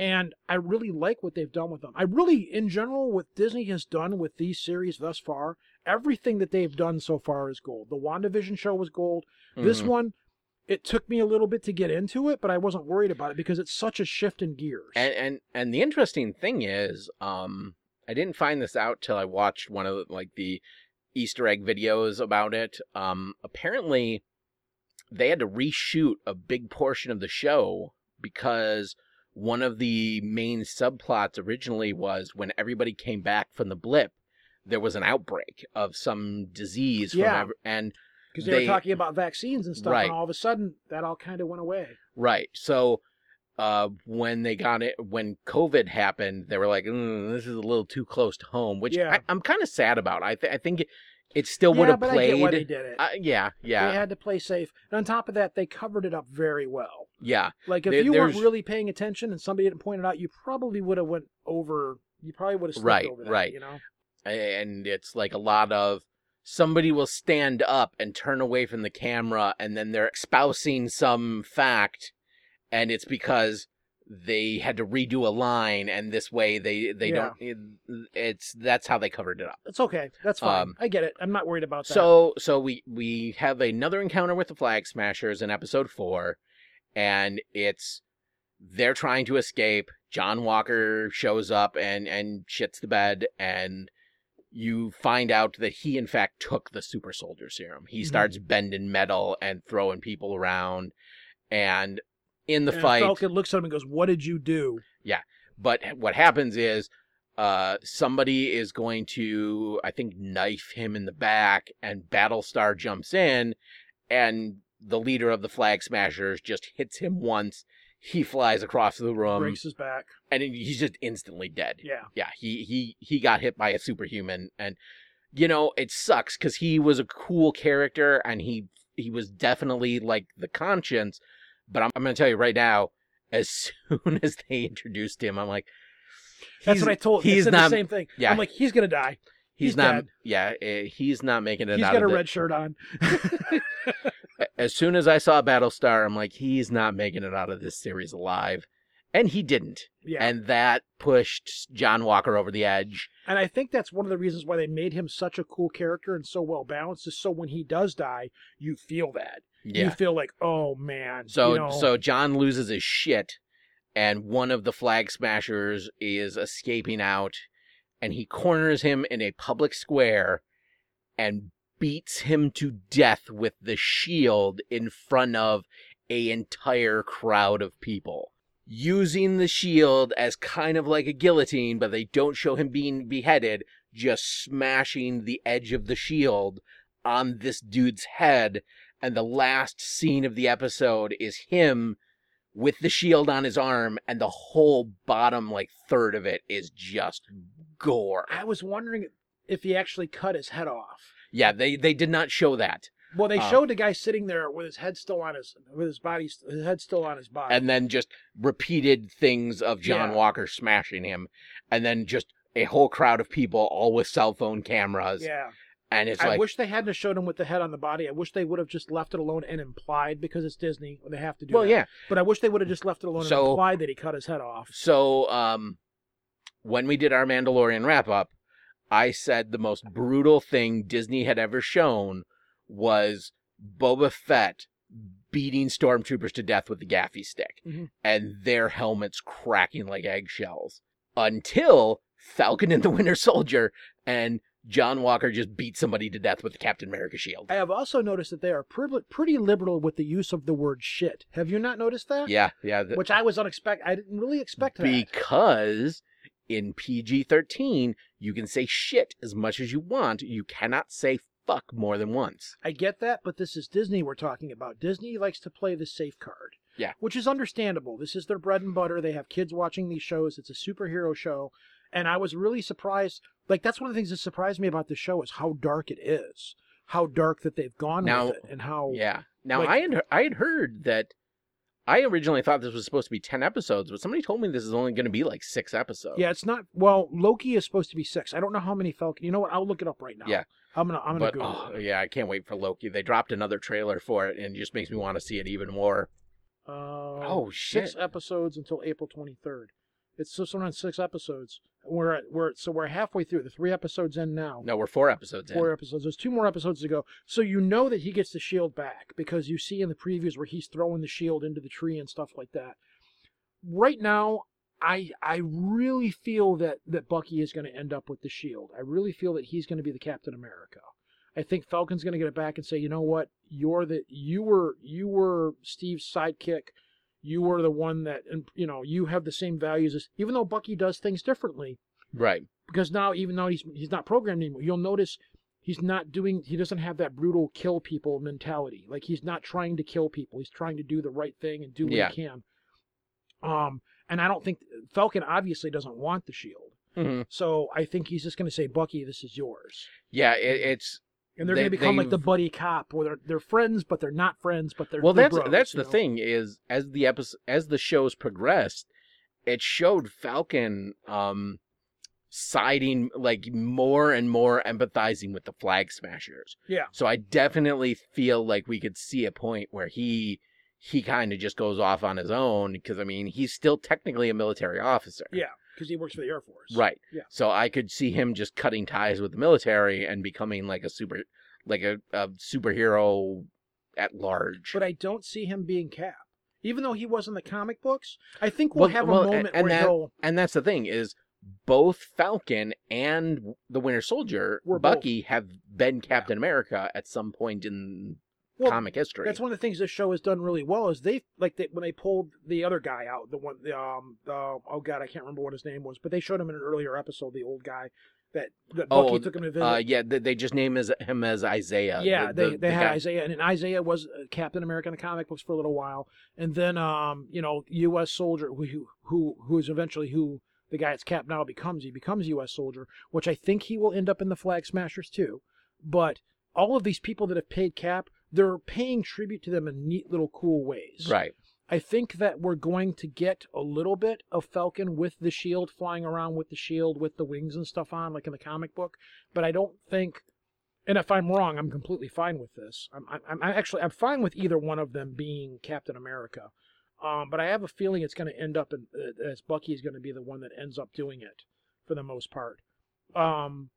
[0.00, 1.92] And I really like what they've done with them.
[1.96, 6.52] I really in general what Disney has done with these series thus far, everything that
[6.52, 7.88] they've done so far is gold.
[7.90, 9.24] The WandaVision show was gold.
[9.56, 9.86] This Mhm.
[9.86, 10.12] one
[10.68, 13.30] it took me a little bit to get into it, but I wasn't worried about
[13.30, 14.92] it because it's such a shift in gears.
[14.94, 17.74] And and and the interesting thing is, um,
[18.06, 20.62] I didn't find this out till I watched one of the, like the
[21.14, 22.78] Easter egg videos about it.
[22.94, 24.22] Um, apparently,
[25.10, 28.94] they had to reshoot a big portion of the show because
[29.32, 34.12] one of the main subplots originally was when everybody came back from the blip,
[34.66, 37.40] there was an outbreak of some disease from Yeah.
[37.42, 37.92] ev- and
[38.32, 40.04] because they, they- were talking about vaccines and stuff, Right.
[40.04, 41.88] and all of a sudden that all kind of went away.
[42.16, 42.50] Right.
[42.52, 43.00] So
[43.58, 47.60] uh, when they got it, when COVID happened, they were like, mm, "This is a
[47.60, 49.10] little too close to home," which Yeah.
[49.14, 50.22] I, I'm kind of sad about.
[50.22, 50.84] I, th- I think
[51.38, 52.30] it, still would yeah, have but played.
[52.30, 52.96] I get why they did it.
[52.98, 54.72] Uh, yeah, yeah, They had to play safe.
[54.90, 57.08] And on top of that, they covered it up very well.
[57.20, 57.50] yeah.
[57.66, 60.28] Like if There- you weren't really paying attention and somebody didn't point it out, you
[60.28, 61.98] probably would have went over.
[62.22, 63.30] You probably would have slipped Right, over that.
[63.30, 63.52] right.
[63.52, 63.78] You know.
[64.24, 66.02] And it's like a lot of
[66.42, 71.42] somebody will stand up and turn away from the camera, and then they're espousing some
[71.42, 72.12] fact,
[72.72, 73.66] and it's because
[74.10, 77.30] they had to redo a line, and this way they they Yeah.
[77.38, 78.08] don't.
[78.14, 79.58] It's that's how they covered it up.
[79.66, 80.10] It's okay.
[80.24, 80.62] That's fine.
[80.62, 81.12] Um, I get it.
[81.20, 81.92] I'm not worried about that.
[81.94, 86.38] So so we we have another encounter with the Flag Smashers in episode four,
[86.94, 88.00] and it's
[88.60, 89.90] they're trying to escape.
[90.10, 93.90] John Walker shows up and and shits the bed, and
[94.50, 97.84] you find out that he in fact took the super soldier serum.
[97.90, 98.06] He Mhm.
[98.06, 100.92] starts bending metal and throwing people around,
[101.50, 102.00] and
[102.48, 105.20] in the And fight, Falcon looks at him and goes, "What did you do?" Yeah,
[105.56, 106.88] but what happens is
[107.36, 113.14] uh, somebody is going to, I think, knife him in the back, and Battlestar jumps
[113.14, 113.54] in,
[114.10, 117.64] and the leader of the Flag Smashers just hits him once.
[118.00, 120.06] He flies across the room, Breaks his back.
[120.30, 121.80] and he's just instantly dead.
[121.82, 122.02] Yeah.
[122.14, 124.76] Yeah, he he he got hit by a superhuman, and
[125.32, 129.98] you know it sucks because he was a cool character, and he he was definitely
[130.00, 131.20] like the conscience.
[131.70, 132.90] But I'm, I'm going to tell you right now,
[133.30, 135.66] as soon as they introduced him, I'm like,
[136.64, 137.24] That's what I told.
[137.24, 137.70] He's not.
[137.70, 138.06] the same thing.
[138.16, 138.30] yeah.
[138.30, 139.18] I'm like, he's gonna die.
[139.54, 139.92] he's, he's not.
[139.92, 140.06] dead.
[140.24, 142.76] Yeah, eh, he's not making it He's out got a red shirt on.
[144.56, 147.76] As soon as I saw Battlestar, I'm like, he's not making it out of this
[147.76, 148.66] series alive,
[149.12, 149.82] and he didn't.
[150.04, 150.22] yeah.
[150.22, 153.08] And that pushed John Walker over the edge.
[153.26, 155.68] And I think that's one of the reasons why they made him such a cool
[155.68, 159.42] character and so well balanced is so when he does die, you feel that.
[159.64, 159.84] Yeah.
[159.84, 161.28] You feel like, oh man.
[161.28, 163.34] So you know, so John loses his shit,
[163.94, 167.34] and one of the flag smashers is escaping out,
[168.00, 170.42] and he corners him in a public square
[171.16, 175.64] and beats him to death with the shield in front of
[176.08, 178.32] a entire crowd of people
[178.70, 183.08] using the shield as kind of like a guillotine but they don't show him being
[183.08, 183.64] beheaded
[183.94, 186.60] just smashing the edge of the shield
[187.04, 188.62] on this dude's head.
[189.00, 191.96] And the last scene of the episode is him
[192.54, 196.70] with the shield on his arm and the whole bottom like third of it is
[196.70, 197.22] just
[197.78, 198.26] gore.
[198.30, 199.06] I was wondering
[199.46, 201.12] if he actually cut his head off.
[201.30, 204.50] yeah they they did not show that Well, they Uh, showed the guy sitting there
[204.50, 207.54] with his head still on his, with his body, his head still on his body.
[207.54, 210.16] and then just repeated things of John Yeah.
[210.16, 211.28] Walker smashing him
[211.70, 215.50] and then just a whole crowd of people all with cell phone cameras yeah,
[215.90, 218.08] and it's I like wish they hadn't showed him with the head on the body.
[218.08, 220.98] I wish they would have just left it alone and implied because it's Disney.
[221.08, 221.54] They have to do.
[221.54, 221.68] well that.
[221.70, 223.88] yeah But I wish they would have just left it alone So- and implied that
[223.88, 224.68] he cut his head off.
[224.72, 225.78] So, um,
[226.62, 228.30] when we did our Mandalorian wrap up,
[228.90, 232.24] I said the most brutal thing Disney had ever shown
[232.68, 233.32] was
[233.78, 234.66] Boba Fett
[235.30, 237.90] beating stormtroopers to death with the gaffi stick Mhm.
[238.02, 240.80] and their helmets cracking like eggshells
[241.16, 243.72] until Falcon and the Winter Soldier
[244.06, 247.46] and John Walker just beat somebody to death with the Captain America shield.
[247.50, 250.52] I have also noticed that they are pretty, pretty liberal with the use of the
[250.54, 251.24] word shit.
[251.32, 252.28] Have you not noticed that?
[252.28, 252.82] Yeah, yeah.
[252.84, 253.86] th- Which I was unexpected.
[253.86, 254.82] I didn't really expect that.
[254.84, 256.02] because
[256.48, 260.22] in PG 13, you can say shit as much as you want.
[260.22, 262.56] You cannot say fuck more than once.
[262.62, 264.78] I get that, but this is Disney we're talking about.
[264.78, 266.52] Disney likes to play the safe card.
[266.76, 266.92] Yeah.
[267.00, 267.96] Which is understandable.
[267.96, 269.00] This is their bread and butter.
[269.00, 270.38] They have kids watching these shows.
[270.38, 271.50] It's a superhero show.
[271.92, 273.22] And I was really surprised.
[273.48, 275.90] Like, that's one of the things that surprised me about the show is how dark
[275.90, 276.54] it is.
[276.86, 278.44] How dark that they've gone Now- with it.
[278.50, 278.92] And how.
[278.94, 279.22] Yeah.
[279.44, 281.06] Now, Like- I, had, I had heard that.
[281.86, 284.62] I originally thought this was supposed to be 10 episodes, but somebody told me this
[284.64, 286.18] is only going to be like six episodes.
[286.18, 286.66] Yeah, it's not.
[286.74, 288.34] Well, Loki is supposed to be six.
[288.34, 289.24] I don't know how many Falcon.
[289.24, 289.54] You know what?
[289.54, 290.26] I'll look it up right now.
[290.28, 290.44] Yeah.
[290.76, 291.00] I'm gonna.
[291.00, 292.88] I'm gonna But, Google oh, yeah, I can't wait for Loki.
[292.88, 295.46] They dropped another trailer for it, and it just makes me want to see it
[295.48, 296.08] even more.
[296.68, 296.72] Uh,
[297.26, 298.00] Oh, Six shit.
[298.00, 299.66] episodes until April 23rd.
[300.18, 301.60] It's just around six episodes.
[301.84, 303.44] We're at, we're so we're halfway through.
[303.44, 304.62] The three episodes in now.
[304.64, 305.72] No, we're four episodes Four in.
[305.72, 306.02] episodes.
[306.02, 307.04] There's two more episodes to go.
[307.24, 310.36] So you know that he gets the shield back because you see in the previews
[310.36, 312.74] where he's throwing the shield into the tree and stuff like that.
[313.66, 314.42] Right now,
[314.80, 318.70] I I really feel that that Bucky is going to end up with the shield.
[318.76, 320.80] I really feel that he's going to be the Captain America.
[321.36, 324.02] I think Falcon's going to get it back and say, you know what, you're the
[324.08, 326.68] you were you were Steve's sidekick.
[327.22, 330.08] You were the one that, and you know, you have the same values as.
[330.16, 331.78] Even though Bucky does things differently,
[332.14, 332.44] Right.
[332.68, 335.18] because now even though he's he's not programmed anymore, you'll notice
[335.60, 336.42] he's not doing.
[336.46, 338.84] He doesn't have that brutal kill people mentality.
[338.88, 340.38] Like he's not trying to kill people.
[340.38, 342.10] He's trying to do the right thing and do what Yeah.
[342.10, 342.42] he can.
[343.42, 344.58] Um, and I don't think
[344.92, 346.72] Falcon obviously doesn't want the shield.
[346.94, 349.86] hmm So I think he's just going to say, Bucky, this is yours.
[350.10, 351.00] Yeah, it, it's
[351.36, 354.00] And they're They- going to become like the buddy cop, where they're they're friends, but
[354.00, 355.88] they're not friends, but they're well they're that's bros, that's the know?
[355.90, 358.86] thing is as the episode as the shows progressed
[359.46, 361.58] it showed falcon um
[362.30, 366.84] siding like more and more empathizing with the flag smashers Yeah.
[366.92, 370.38] so i definitely feel like we could see a point where he
[370.78, 374.30] he kind of just goes off on his own because i mean he's still technically
[374.30, 376.76] a military officer Yeah, because he works for the Air Force.
[376.76, 377.22] right Yeah.
[377.28, 380.90] so i could see him just cutting ties with the military and becoming like a
[380.90, 381.18] super
[381.66, 383.44] like a, a superhero
[383.96, 386.14] at large But I don't see him being Cap.
[386.62, 389.26] Even though he was in the comic books, I think we'll, Well- have well, a
[389.26, 390.12] moment and where that- he'll.
[390.22, 391.14] and that's the thing is
[391.66, 394.94] both Falcon and the Winter Soldier, Were both.
[394.96, 398.16] Bucky, have been Captain America at some point in
[398.58, 399.24] Well, comic history.
[399.26, 401.68] That's one of the things this show has done really well is they like they,
[401.72, 405.06] when they pulled the other guy out, the one, the um, the, oh god, I
[405.06, 407.44] can't remember what his name was, but they showed him in an earlier episode, the
[407.44, 407.88] old guy
[408.34, 409.64] that that Oh, Bucky took him to visit.
[409.64, 412.00] uh, yeah, they, they just name his, him as Isaiah.
[412.02, 414.88] yeah, the- they the- they the had guy- Isaiah, and Isaiah was uh, Captain America
[414.88, 418.10] in the comic books for a little while, and then um, you know, U.S.
[418.10, 420.40] soldier who who who is eventually who
[420.70, 421.84] the guy that's Cap now becomes.
[421.84, 422.52] He becomes U.S.
[422.52, 425.40] soldier, which I think he will end up in the Flag Smashers too.
[425.82, 426.18] But
[426.54, 430.10] all of these people that have paid Cap, they're paying tribute to them in neat
[430.10, 431.08] little cool ways.
[431.10, 431.32] Right.
[431.70, 435.70] I think that we're going to get a little bit of Falcon with the shield
[435.70, 438.74] flying around with the shield with the wings and stuff on, like in the comic
[438.74, 438.96] book.
[439.34, 440.22] But I don't think,
[440.86, 442.88] and if I'm wrong, I'm completely fine with this.
[442.92, 446.50] I'm, I'm, I'm actually I'm fine with either one of them being Captain America.
[447.04, 449.72] Um, but I have a feeling it's going to end up in, uh, as Bucky
[449.72, 451.42] is going to be the one that ends up doing it
[451.86, 452.60] for the most part.
[453.14, 453.70] Um,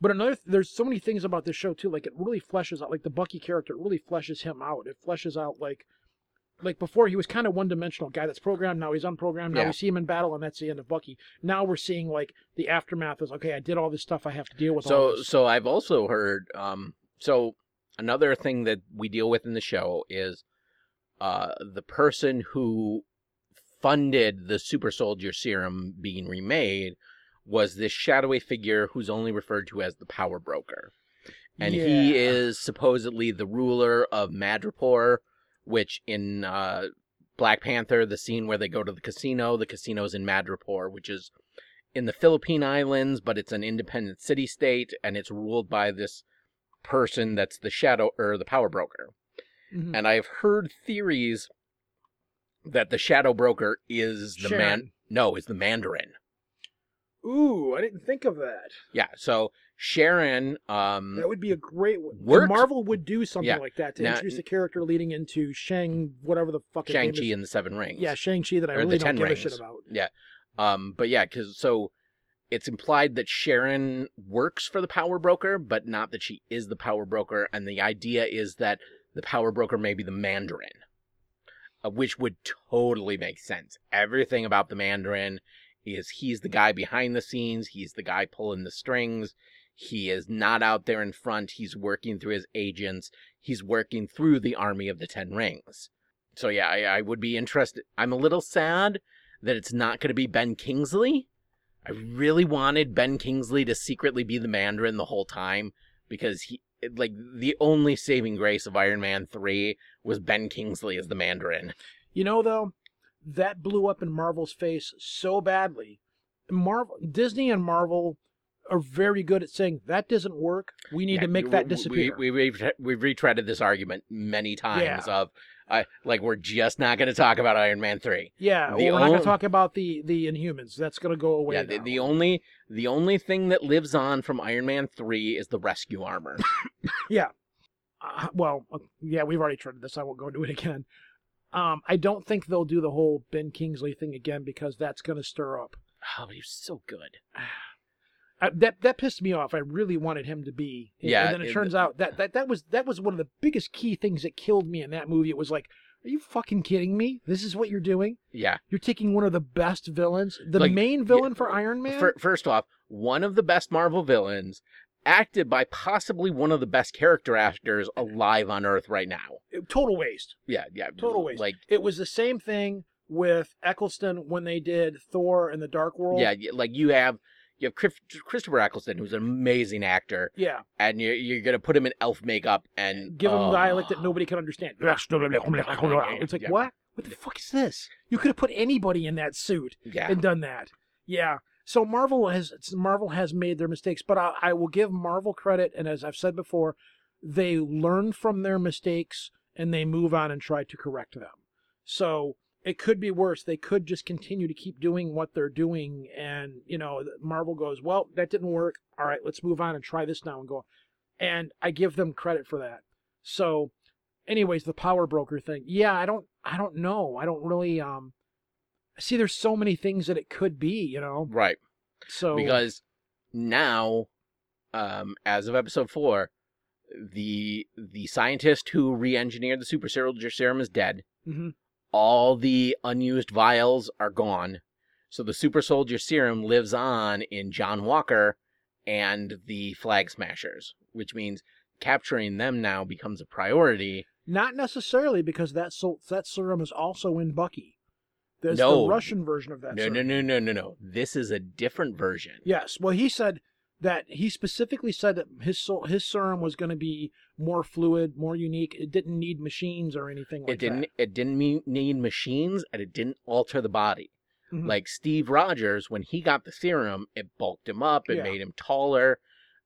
[0.00, 1.90] but another, th- there's so many things about this show too.
[1.90, 4.86] Like it really fleshes out, like the Bucky character, it really fleshes him out.
[4.86, 5.84] It fleshes out like
[6.62, 9.62] like before he was kind of one dimensional guy that's programmed now he's unprogrammed now
[9.62, 9.66] Yeah.
[9.66, 12.32] we see him in battle and that's the end of bucky now we're seeing like
[12.54, 15.10] the aftermath is okay i did all this stuff i have to deal with all
[15.12, 15.26] So this.
[15.26, 17.56] so I've also heard um so
[17.98, 20.44] another thing that we deal with in the show is
[21.20, 23.02] uh the person who
[23.82, 26.94] funded the super soldier serum being remade
[27.46, 30.92] was this shadowy figure who's only referred to as the power broker.
[31.58, 35.18] And he is supposedly the ruler of Madripoor,
[35.64, 36.88] which in uh
[37.36, 41.08] Black Panther, the scene where they go to the casino, the casino's in Madripoor, which
[41.08, 41.32] is
[41.94, 46.24] in the Philippine Islands, but it's an independent city state and it's ruled by this
[46.82, 49.10] person that's the shadow or the power broker.
[49.72, 49.96] Mhm.
[49.96, 51.48] And I've heard theories
[52.64, 56.14] that the shadow broker is the man no, is the Mandarin.
[57.26, 61.98] Ooh i didn't think of that Yeah, so Sharon um that would be a great
[62.00, 62.48] Worked.
[62.48, 63.56] marvel would do something Yeah.
[63.56, 67.30] like that to Now- introduce a character leading into shang whatever the fuck Shang-Chi is.
[67.32, 67.98] and the Seven Rings.
[68.00, 70.08] yeah shang-chi that i Or really don't give a shit about Yeah,
[70.58, 71.90] Um, but yeah, because so
[72.50, 76.76] it's implied that Sharon works for the power broker, but not that she is the
[76.76, 77.48] power broker.
[77.52, 78.78] And the idea is that
[79.14, 80.78] the power broker may be the Mandarin,
[81.84, 82.36] uh, which would
[82.70, 83.78] totally make sense.
[83.90, 85.40] Everything about the Mandarin
[85.92, 89.34] is he's the guy behind the scenes, he's the guy pulling the strings.
[89.76, 91.52] He is not out there in front.
[91.52, 93.10] He's working through his agents.
[93.40, 95.90] He's working through the army of the Ten Rings.
[96.36, 97.84] So yeah, I, I would be interested.
[97.98, 99.00] I'm a little sad
[99.42, 101.28] that it's not going to be Ben Kingsley.
[101.86, 105.72] I really wanted Ben Kingsley to secretly be the Mandarin the whole time
[106.08, 106.60] because he,
[106.96, 111.74] like, the only saving grace of Iron Man 3 was Ben Kingsley as the Mandarin.
[112.14, 112.72] You know, though,
[113.26, 116.00] that blew up in Marvel's face so badly.
[116.50, 118.16] Marvel, Disney, and Marvel
[118.70, 120.72] are very good at saying that doesn't work.
[120.92, 122.14] We need Yeah, to make we- that disappear.
[122.16, 125.00] We, we, we've, we've retreaded this argument many times Yeah.
[125.06, 125.30] of,
[125.68, 128.32] uh, like, we're just not going to talk about Iron Man 3.
[128.38, 130.76] yeah, the well, we're not going to talk about the the Inhumans.
[130.76, 131.54] That's going to go away.
[131.56, 135.48] yeah, the, the only the only thing that lives on from Iron Man 3 is
[135.48, 136.38] the rescue armor.
[137.18, 137.24] uh,
[138.34, 139.96] well, uh, yeah, we've already tried this.
[139.96, 140.84] I won't go into it again.
[141.54, 145.16] Um, I don't think they'll do the whole Ben Kingsley thing again because that's going
[145.16, 145.76] to stir up.
[146.18, 147.18] oh, but he was so good.
[148.42, 149.54] Uh, that that pissed me off.
[149.54, 150.92] I really wanted him to be.
[151.00, 153.14] and- Yeah, and then it it- turns out that, that that was that was one
[153.14, 155.30] of the biggest key things that killed me in that movie.
[155.30, 155.66] It was like,
[156.04, 157.20] are you fucking kidding me?
[157.26, 158.16] This is what you're doing?
[158.32, 158.58] Yeah.
[158.68, 161.98] You're taking one of the best villains, the Like, main villain for Iron Man.
[161.98, 164.60] Fir- first off, one of the best Marvel villains,
[165.06, 169.38] acted by possibly one of the best character actors alive on Earth right now.
[169.68, 170.36] Total waste.
[170.46, 171.40] Yeah, yeah, Total waste.
[171.40, 175.98] Like, It was the same thing with Eccleston when they did Thor and the Dark
[175.98, 176.20] World.
[176.20, 177.18] yeah, like you have
[177.58, 177.74] you have
[178.24, 180.60] Christopher Eccleston, who's an amazing actor, Yeah.
[180.78, 184.02] and you're you're gonna put him in elf makeup and Give him oh, dialect that
[184.02, 184.74] nobody can understand.
[184.80, 186.50] It's like, Yeah.
[186.50, 186.72] what?
[186.94, 187.88] What the fuck is this?
[188.08, 190.70] You could have put anybody in that suit Yeah, and done that.
[191.06, 191.38] Yeah.
[191.64, 195.72] So Marvel has Marvel has made their mistakes, but I, I will give Marvel credit,
[195.76, 196.76] and as I've said before,
[197.22, 201.30] they learn from their mistakes and they move on and try to correct them.
[201.84, 203.42] So it could be worse.
[203.42, 207.82] They could just continue to keep doing what they're doing, and you know, Marvel goes,
[207.82, 208.76] "Well, that didn't work.
[208.98, 210.64] All right, let's move on and try this now and go."
[211.18, 212.80] And I give them credit for that.
[213.22, 213.70] So,
[214.26, 215.62] anyways, the power broker thing.
[215.66, 217.16] Yeah, I don't, I don't know.
[217.16, 218.12] I don't really um
[218.98, 219.16] see.
[219.16, 221.26] There's so many things that it could be, you know.
[221.30, 221.56] right.
[222.08, 222.82] So because
[223.32, 224.06] now
[224.72, 226.30] um as of episode four
[227.12, 231.54] the the scientist who re-engineered the super soldier serum is dead Mhm.
[231.92, 234.60] all the unused vials are gone
[235.08, 238.36] so the super soldier serum lives on in john walker
[238.86, 241.42] and the flag smashers which means
[241.80, 247.18] capturing them now becomes a priority not necessarily because that sol- that serum is also
[247.18, 247.73] in Bucky.
[248.44, 248.82] There's No.
[248.82, 249.74] the Russian version of that.
[249.74, 249.94] no serum.
[249.94, 252.78] no no no no no this is a different version Yes.
[252.80, 253.40] Well, he said
[253.80, 258.36] that he specifically said that his his serum was going to be more fluid, more
[258.36, 258.76] unique.
[258.78, 260.90] It didn't need machines or anything like it didn't that.
[260.98, 264.10] it didn't need machines and it didn't alter the body
[264.52, 264.68] Mhm.
[264.68, 268.22] Like Steve Rogers, when he got the serum, it bulked him up, it Yeah.
[268.22, 269.18] made him taller.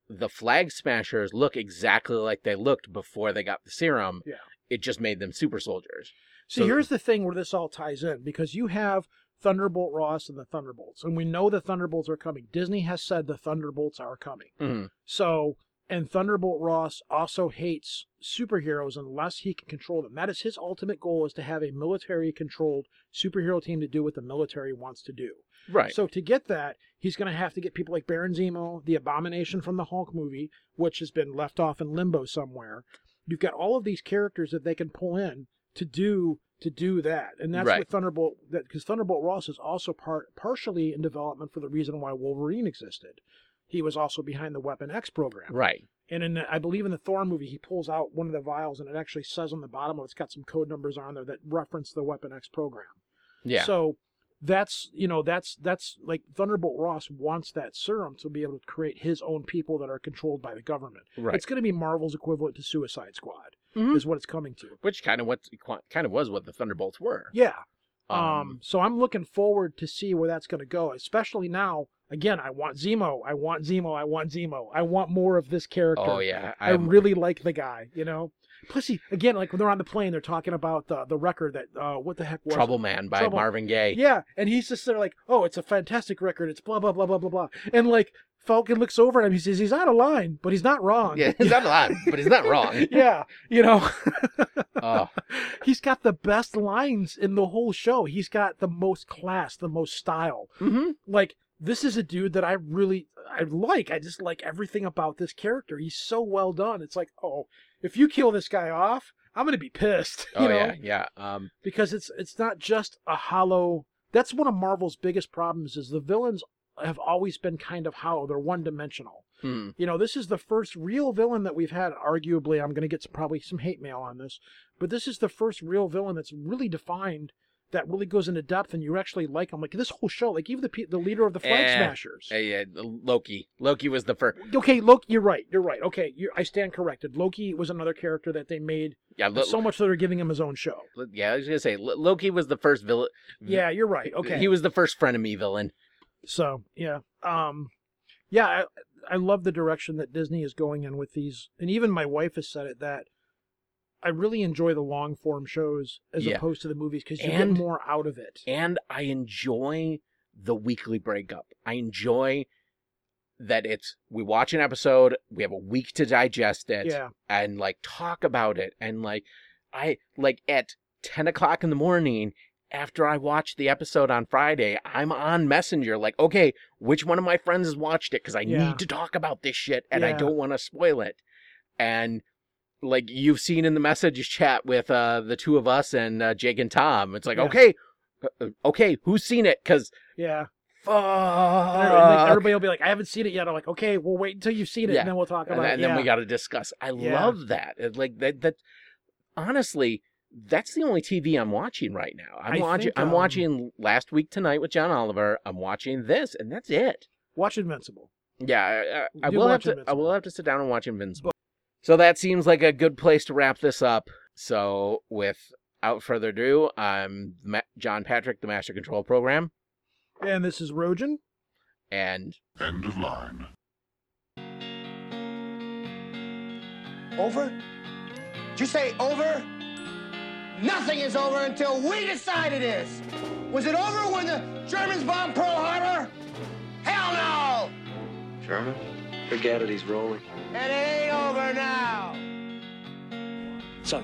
[0.09, 4.22] The Flag Smashers look exactly like they looked before they got the serum.
[4.24, 4.37] Yeah.
[4.70, 6.12] It just made them super soldiers.
[6.49, 9.07] See, So- here's the thing where this all ties in because you have
[9.40, 12.49] Thunderbolt Ross and the Thunderbolts, and we know the Thunderbolts are coming.
[12.51, 14.49] Disney has said the Thunderbolts are coming.
[14.59, 14.88] Mhm.
[15.05, 15.57] So,
[15.88, 20.14] and Thunderbolt Ross also hates superheroes unless he can control them.
[20.14, 24.14] That is his ultimate goal: is to have a military-controlled superhero team to do what
[24.14, 25.34] the military wants to do.
[25.70, 25.92] Right.
[25.92, 28.94] So to get that, he's going to have to get people like Baron Zemo, the
[28.96, 32.84] Abomination from the Hulk movie, which has been left off in limbo somewhere.
[33.26, 35.46] You've got all of these characters that they can pull in
[35.79, 37.79] to do to do that, and that's Right.
[37.79, 42.01] what Thunderbolt that because Thunderbolt Ross is also part partially in development for the reason
[42.01, 43.20] why Wolverine existed.
[43.66, 45.53] He was also behind the Weapon X program.
[45.55, 45.85] Right.
[46.11, 48.41] And in the, I believe in the Thor movie, he pulls out one of the
[48.41, 50.97] vials, and it actually says on the bottom of it, it's got some code numbers
[50.97, 52.87] on there that reference the Weapon X program.
[53.45, 53.64] Yeah.
[53.64, 53.97] So
[54.41, 58.66] that's you know that's that's like Thunderbolt Ross wants that serum to be able to
[58.66, 61.05] create his own people that are controlled by the government.
[61.16, 61.35] right.
[61.35, 63.97] It's going to be Marvel's equivalent to Suicide Squad, Mhm.
[63.97, 64.69] is what it's coming to.
[64.81, 65.41] Which kind of what
[65.91, 67.27] kind of was what the Thunderbolts were.
[67.33, 67.55] Yeah.
[68.11, 71.87] Um, so I'm looking forward to see where that's going to go, especially now.
[72.11, 73.21] Again, I want Zemo.
[73.27, 73.95] I want Zemo.
[73.95, 74.69] I want Zemo.
[74.75, 76.05] I want more of this character.
[76.07, 76.55] oh yeah.
[76.59, 78.33] I I'm- really like the guy, you know.
[78.71, 81.53] Plus, he again, like when they're on the plane, they're talking about the the record
[81.55, 82.57] that uh, what the heck was it?
[82.57, 83.95] Trouble Man by Trouble- Marvin Gaye.
[83.97, 86.49] Yeah, and he's just there like, oh, it's a fantastic record.
[86.51, 87.49] It's blah blah blah blah blah blah.
[87.73, 88.11] And like
[88.45, 91.18] Falcon looks over at him, he says he's out of line, but he's not wrong.
[91.18, 92.86] Yeah, he's not line, but he's not wrong.
[92.91, 93.86] yeah, you know,
[94.82, 95.11] Oh,
[95.64, 98.05] he's got the best lines in the whole show.
[98.05, 100.49] He's got the most class, the most style.
[100.59, 103.91] hmm Like this is a dude that I really I like.
[103.91, 105.76] I just like everything about this character.
[105.78, 106.80] He's so well done.
[106.80, 107.49] It's like, oh,
[107.82, 110.26] if you kill this guy off, I'm gonna be pissed.
[110.39, 110.55] You Oh know?
[110.57, 111.07] yeah, yeah.
[111.16, 115.91] Um, because it's it's not just a hollow that's one of marvel's biggest problems is
[115.91, 116.43] the villains
[116.85, 119.70] have always been kind of hollow they're one dimensional hmm.
[119.76, 122.89] you know this is the first real villain that we've had arguably i'm going to
[122.89, 124.41] get some, probably some hate mail on this
[124.79, 127.33] but this is the first real villain that's really defined
[127.70, 130.49] that really goes into depth and you actually like him like this whole show like
[130.49, 133.49] even the the leader of the flag Eh, smashers eh, yeah, Loki.
[133.61, 134.39] Loki was the first.
[134.55, 138.33] okay loki you're right you're right okay you i stand corrected loki was another character
[138.33, 140.79] that they made Yeah, Lo- so much that they're giving him his own show
[141.12, 141.33] yeah.
[141.33, 143.09] I was gonna say Lo- Loki was the first villain.
[143.41, 145.72] yeah you're right okay He was the first frenemy villain.
[146.27, 147.69] So yeah, um,
[148.31, 148.64] yeah, I,
[149.11, 152.35] I love the direction that Disney is going in with these, and even my wife
[152.37, 153.05] has said it that
[154.03, 156.37] I really enjoy the long form shows as Yeah.
[156.37, 158.41] opposed to the movies because you And- get more out of it.
[158.47, 160.01] and I enjoy
[160.41, 161.47] the weekly breakup.
[161.66, 162.47] I enjoy
[163.41, 167.59] that it's we watch an episode, we have a week to digest it, yeah, and
[167.59, 169.25] like talk about it, and like
[169.73, 172.35] I like at ten o'clock in the morning
[172.71, 177.25] after I watch the episode on Friday, I'm on Messenger like, okay, which one of
[177.25, 178.69] my friends has watched it because I Yeah.
[178.69, 181.16] need to talk about this shit and I don't want to spoil it,
[181.79, 182.23] and.
[182.81, 186.33] Like you've seen in the messages chat with uh, the two of us and uh,
[186.33, 187.43] Jake and Tom, it's like Yeah.
[187.47, 187.75] okay,
[188.41, 189.59] uh, okay, who's seen it?
[189.64, 190.45] Because yeah.
[190.85, 193.99] fuck, And like, everybody will be like, "I haven't seen it yet." I'm like, "Okay,
[193.99, 195.01] we'll wait until you've seen it, Yeah.
[195.01, 196.73] and then we'll talk and, about then, it." and then we got to discuss.
[196.81, 197.21] I Yeah.
[197.21, 197.75] love that.
[197.97, 198.43] Like that.
[198.43, 198.55] That
[199.37, 200.03] honestly,
[200.47, 202.39] that's the only TV I'm watching right now.
[202.43, 202.85] I'm I watching.
[202.87, 205.39] think, I'm um, watching Last Week Tonight with John Oliver.
[205.47, 207.07] I'm watching this, and that's it.
[207.35, 208.11] watch Invincible.
[208.39, 209.85] Yeah, I, I, I will have watch to.
[209.89, 211.33] I will have to sit down and watch Invincible.
[211.83, 214.11] So that seems like a good place to wrap this up.
[214.35, 219.51] So without further ado, I'm Ma- John Patrick, the Master Control Program,
[220.22, 221.16] And this is Rojan.
[221.91, 223.47] and End of line.
[227.18, 227.51] Over?
[228.51, 229.43] Did you say over?
[230.62, 233.00] Nothing is over until we decide it is.
[233.52, 236.11] Was it over when the Germans bombed Pearl Harbor?
[236.82, 237.70] Hell no!
[238.44, 238.74] Sherman?
[239.28, 240.20] Forget it, he's rolling.
[240.52, 242.16] It ain't over now.
[243.84, 244.02] So,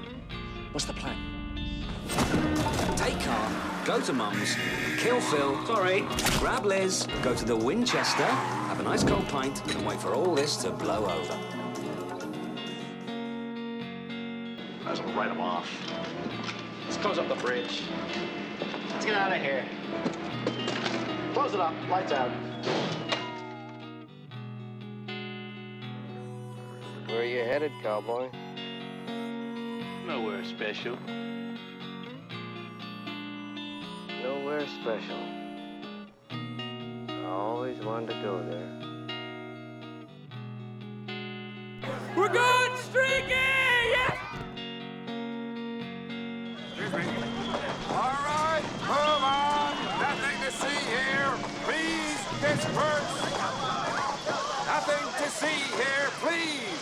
[0.70, 1.16] what's the plan?
[2.96, 4.54] Take car, go to Mum's,
[4.98, 6.04] kill Phil, sorry,
[6.38, 10.34] grab Liz, go to the Winchester, have a nice cold pint, and wait for all
[10.34, 11.63] this to blow over.
[14.94, 15.68] Might as well write him off.
[16.84, 17.82] Let's close up the bridge.
[18.90, 19.64] Let's get out of here.
[21.32, 21.74] Close it up.
[21.88, 22.30] Lights out.
[27.08, 28.30] Where are you headed, cowboy?
[30.06, 30.96] Nowhere special.
[34.22, 35.18] Nowhere special.
[36.30, 38.70] I always wanted to go there.
[42.16, 43.53] We're going streaking!
[46.94, 49.74] All right, move on.
[49.98, 51.34] Nothing to see here.
[51.66, 53.14] Please disperse.
[54.66, 56.08] Nothing to see here.
[56.22, 56.73] Please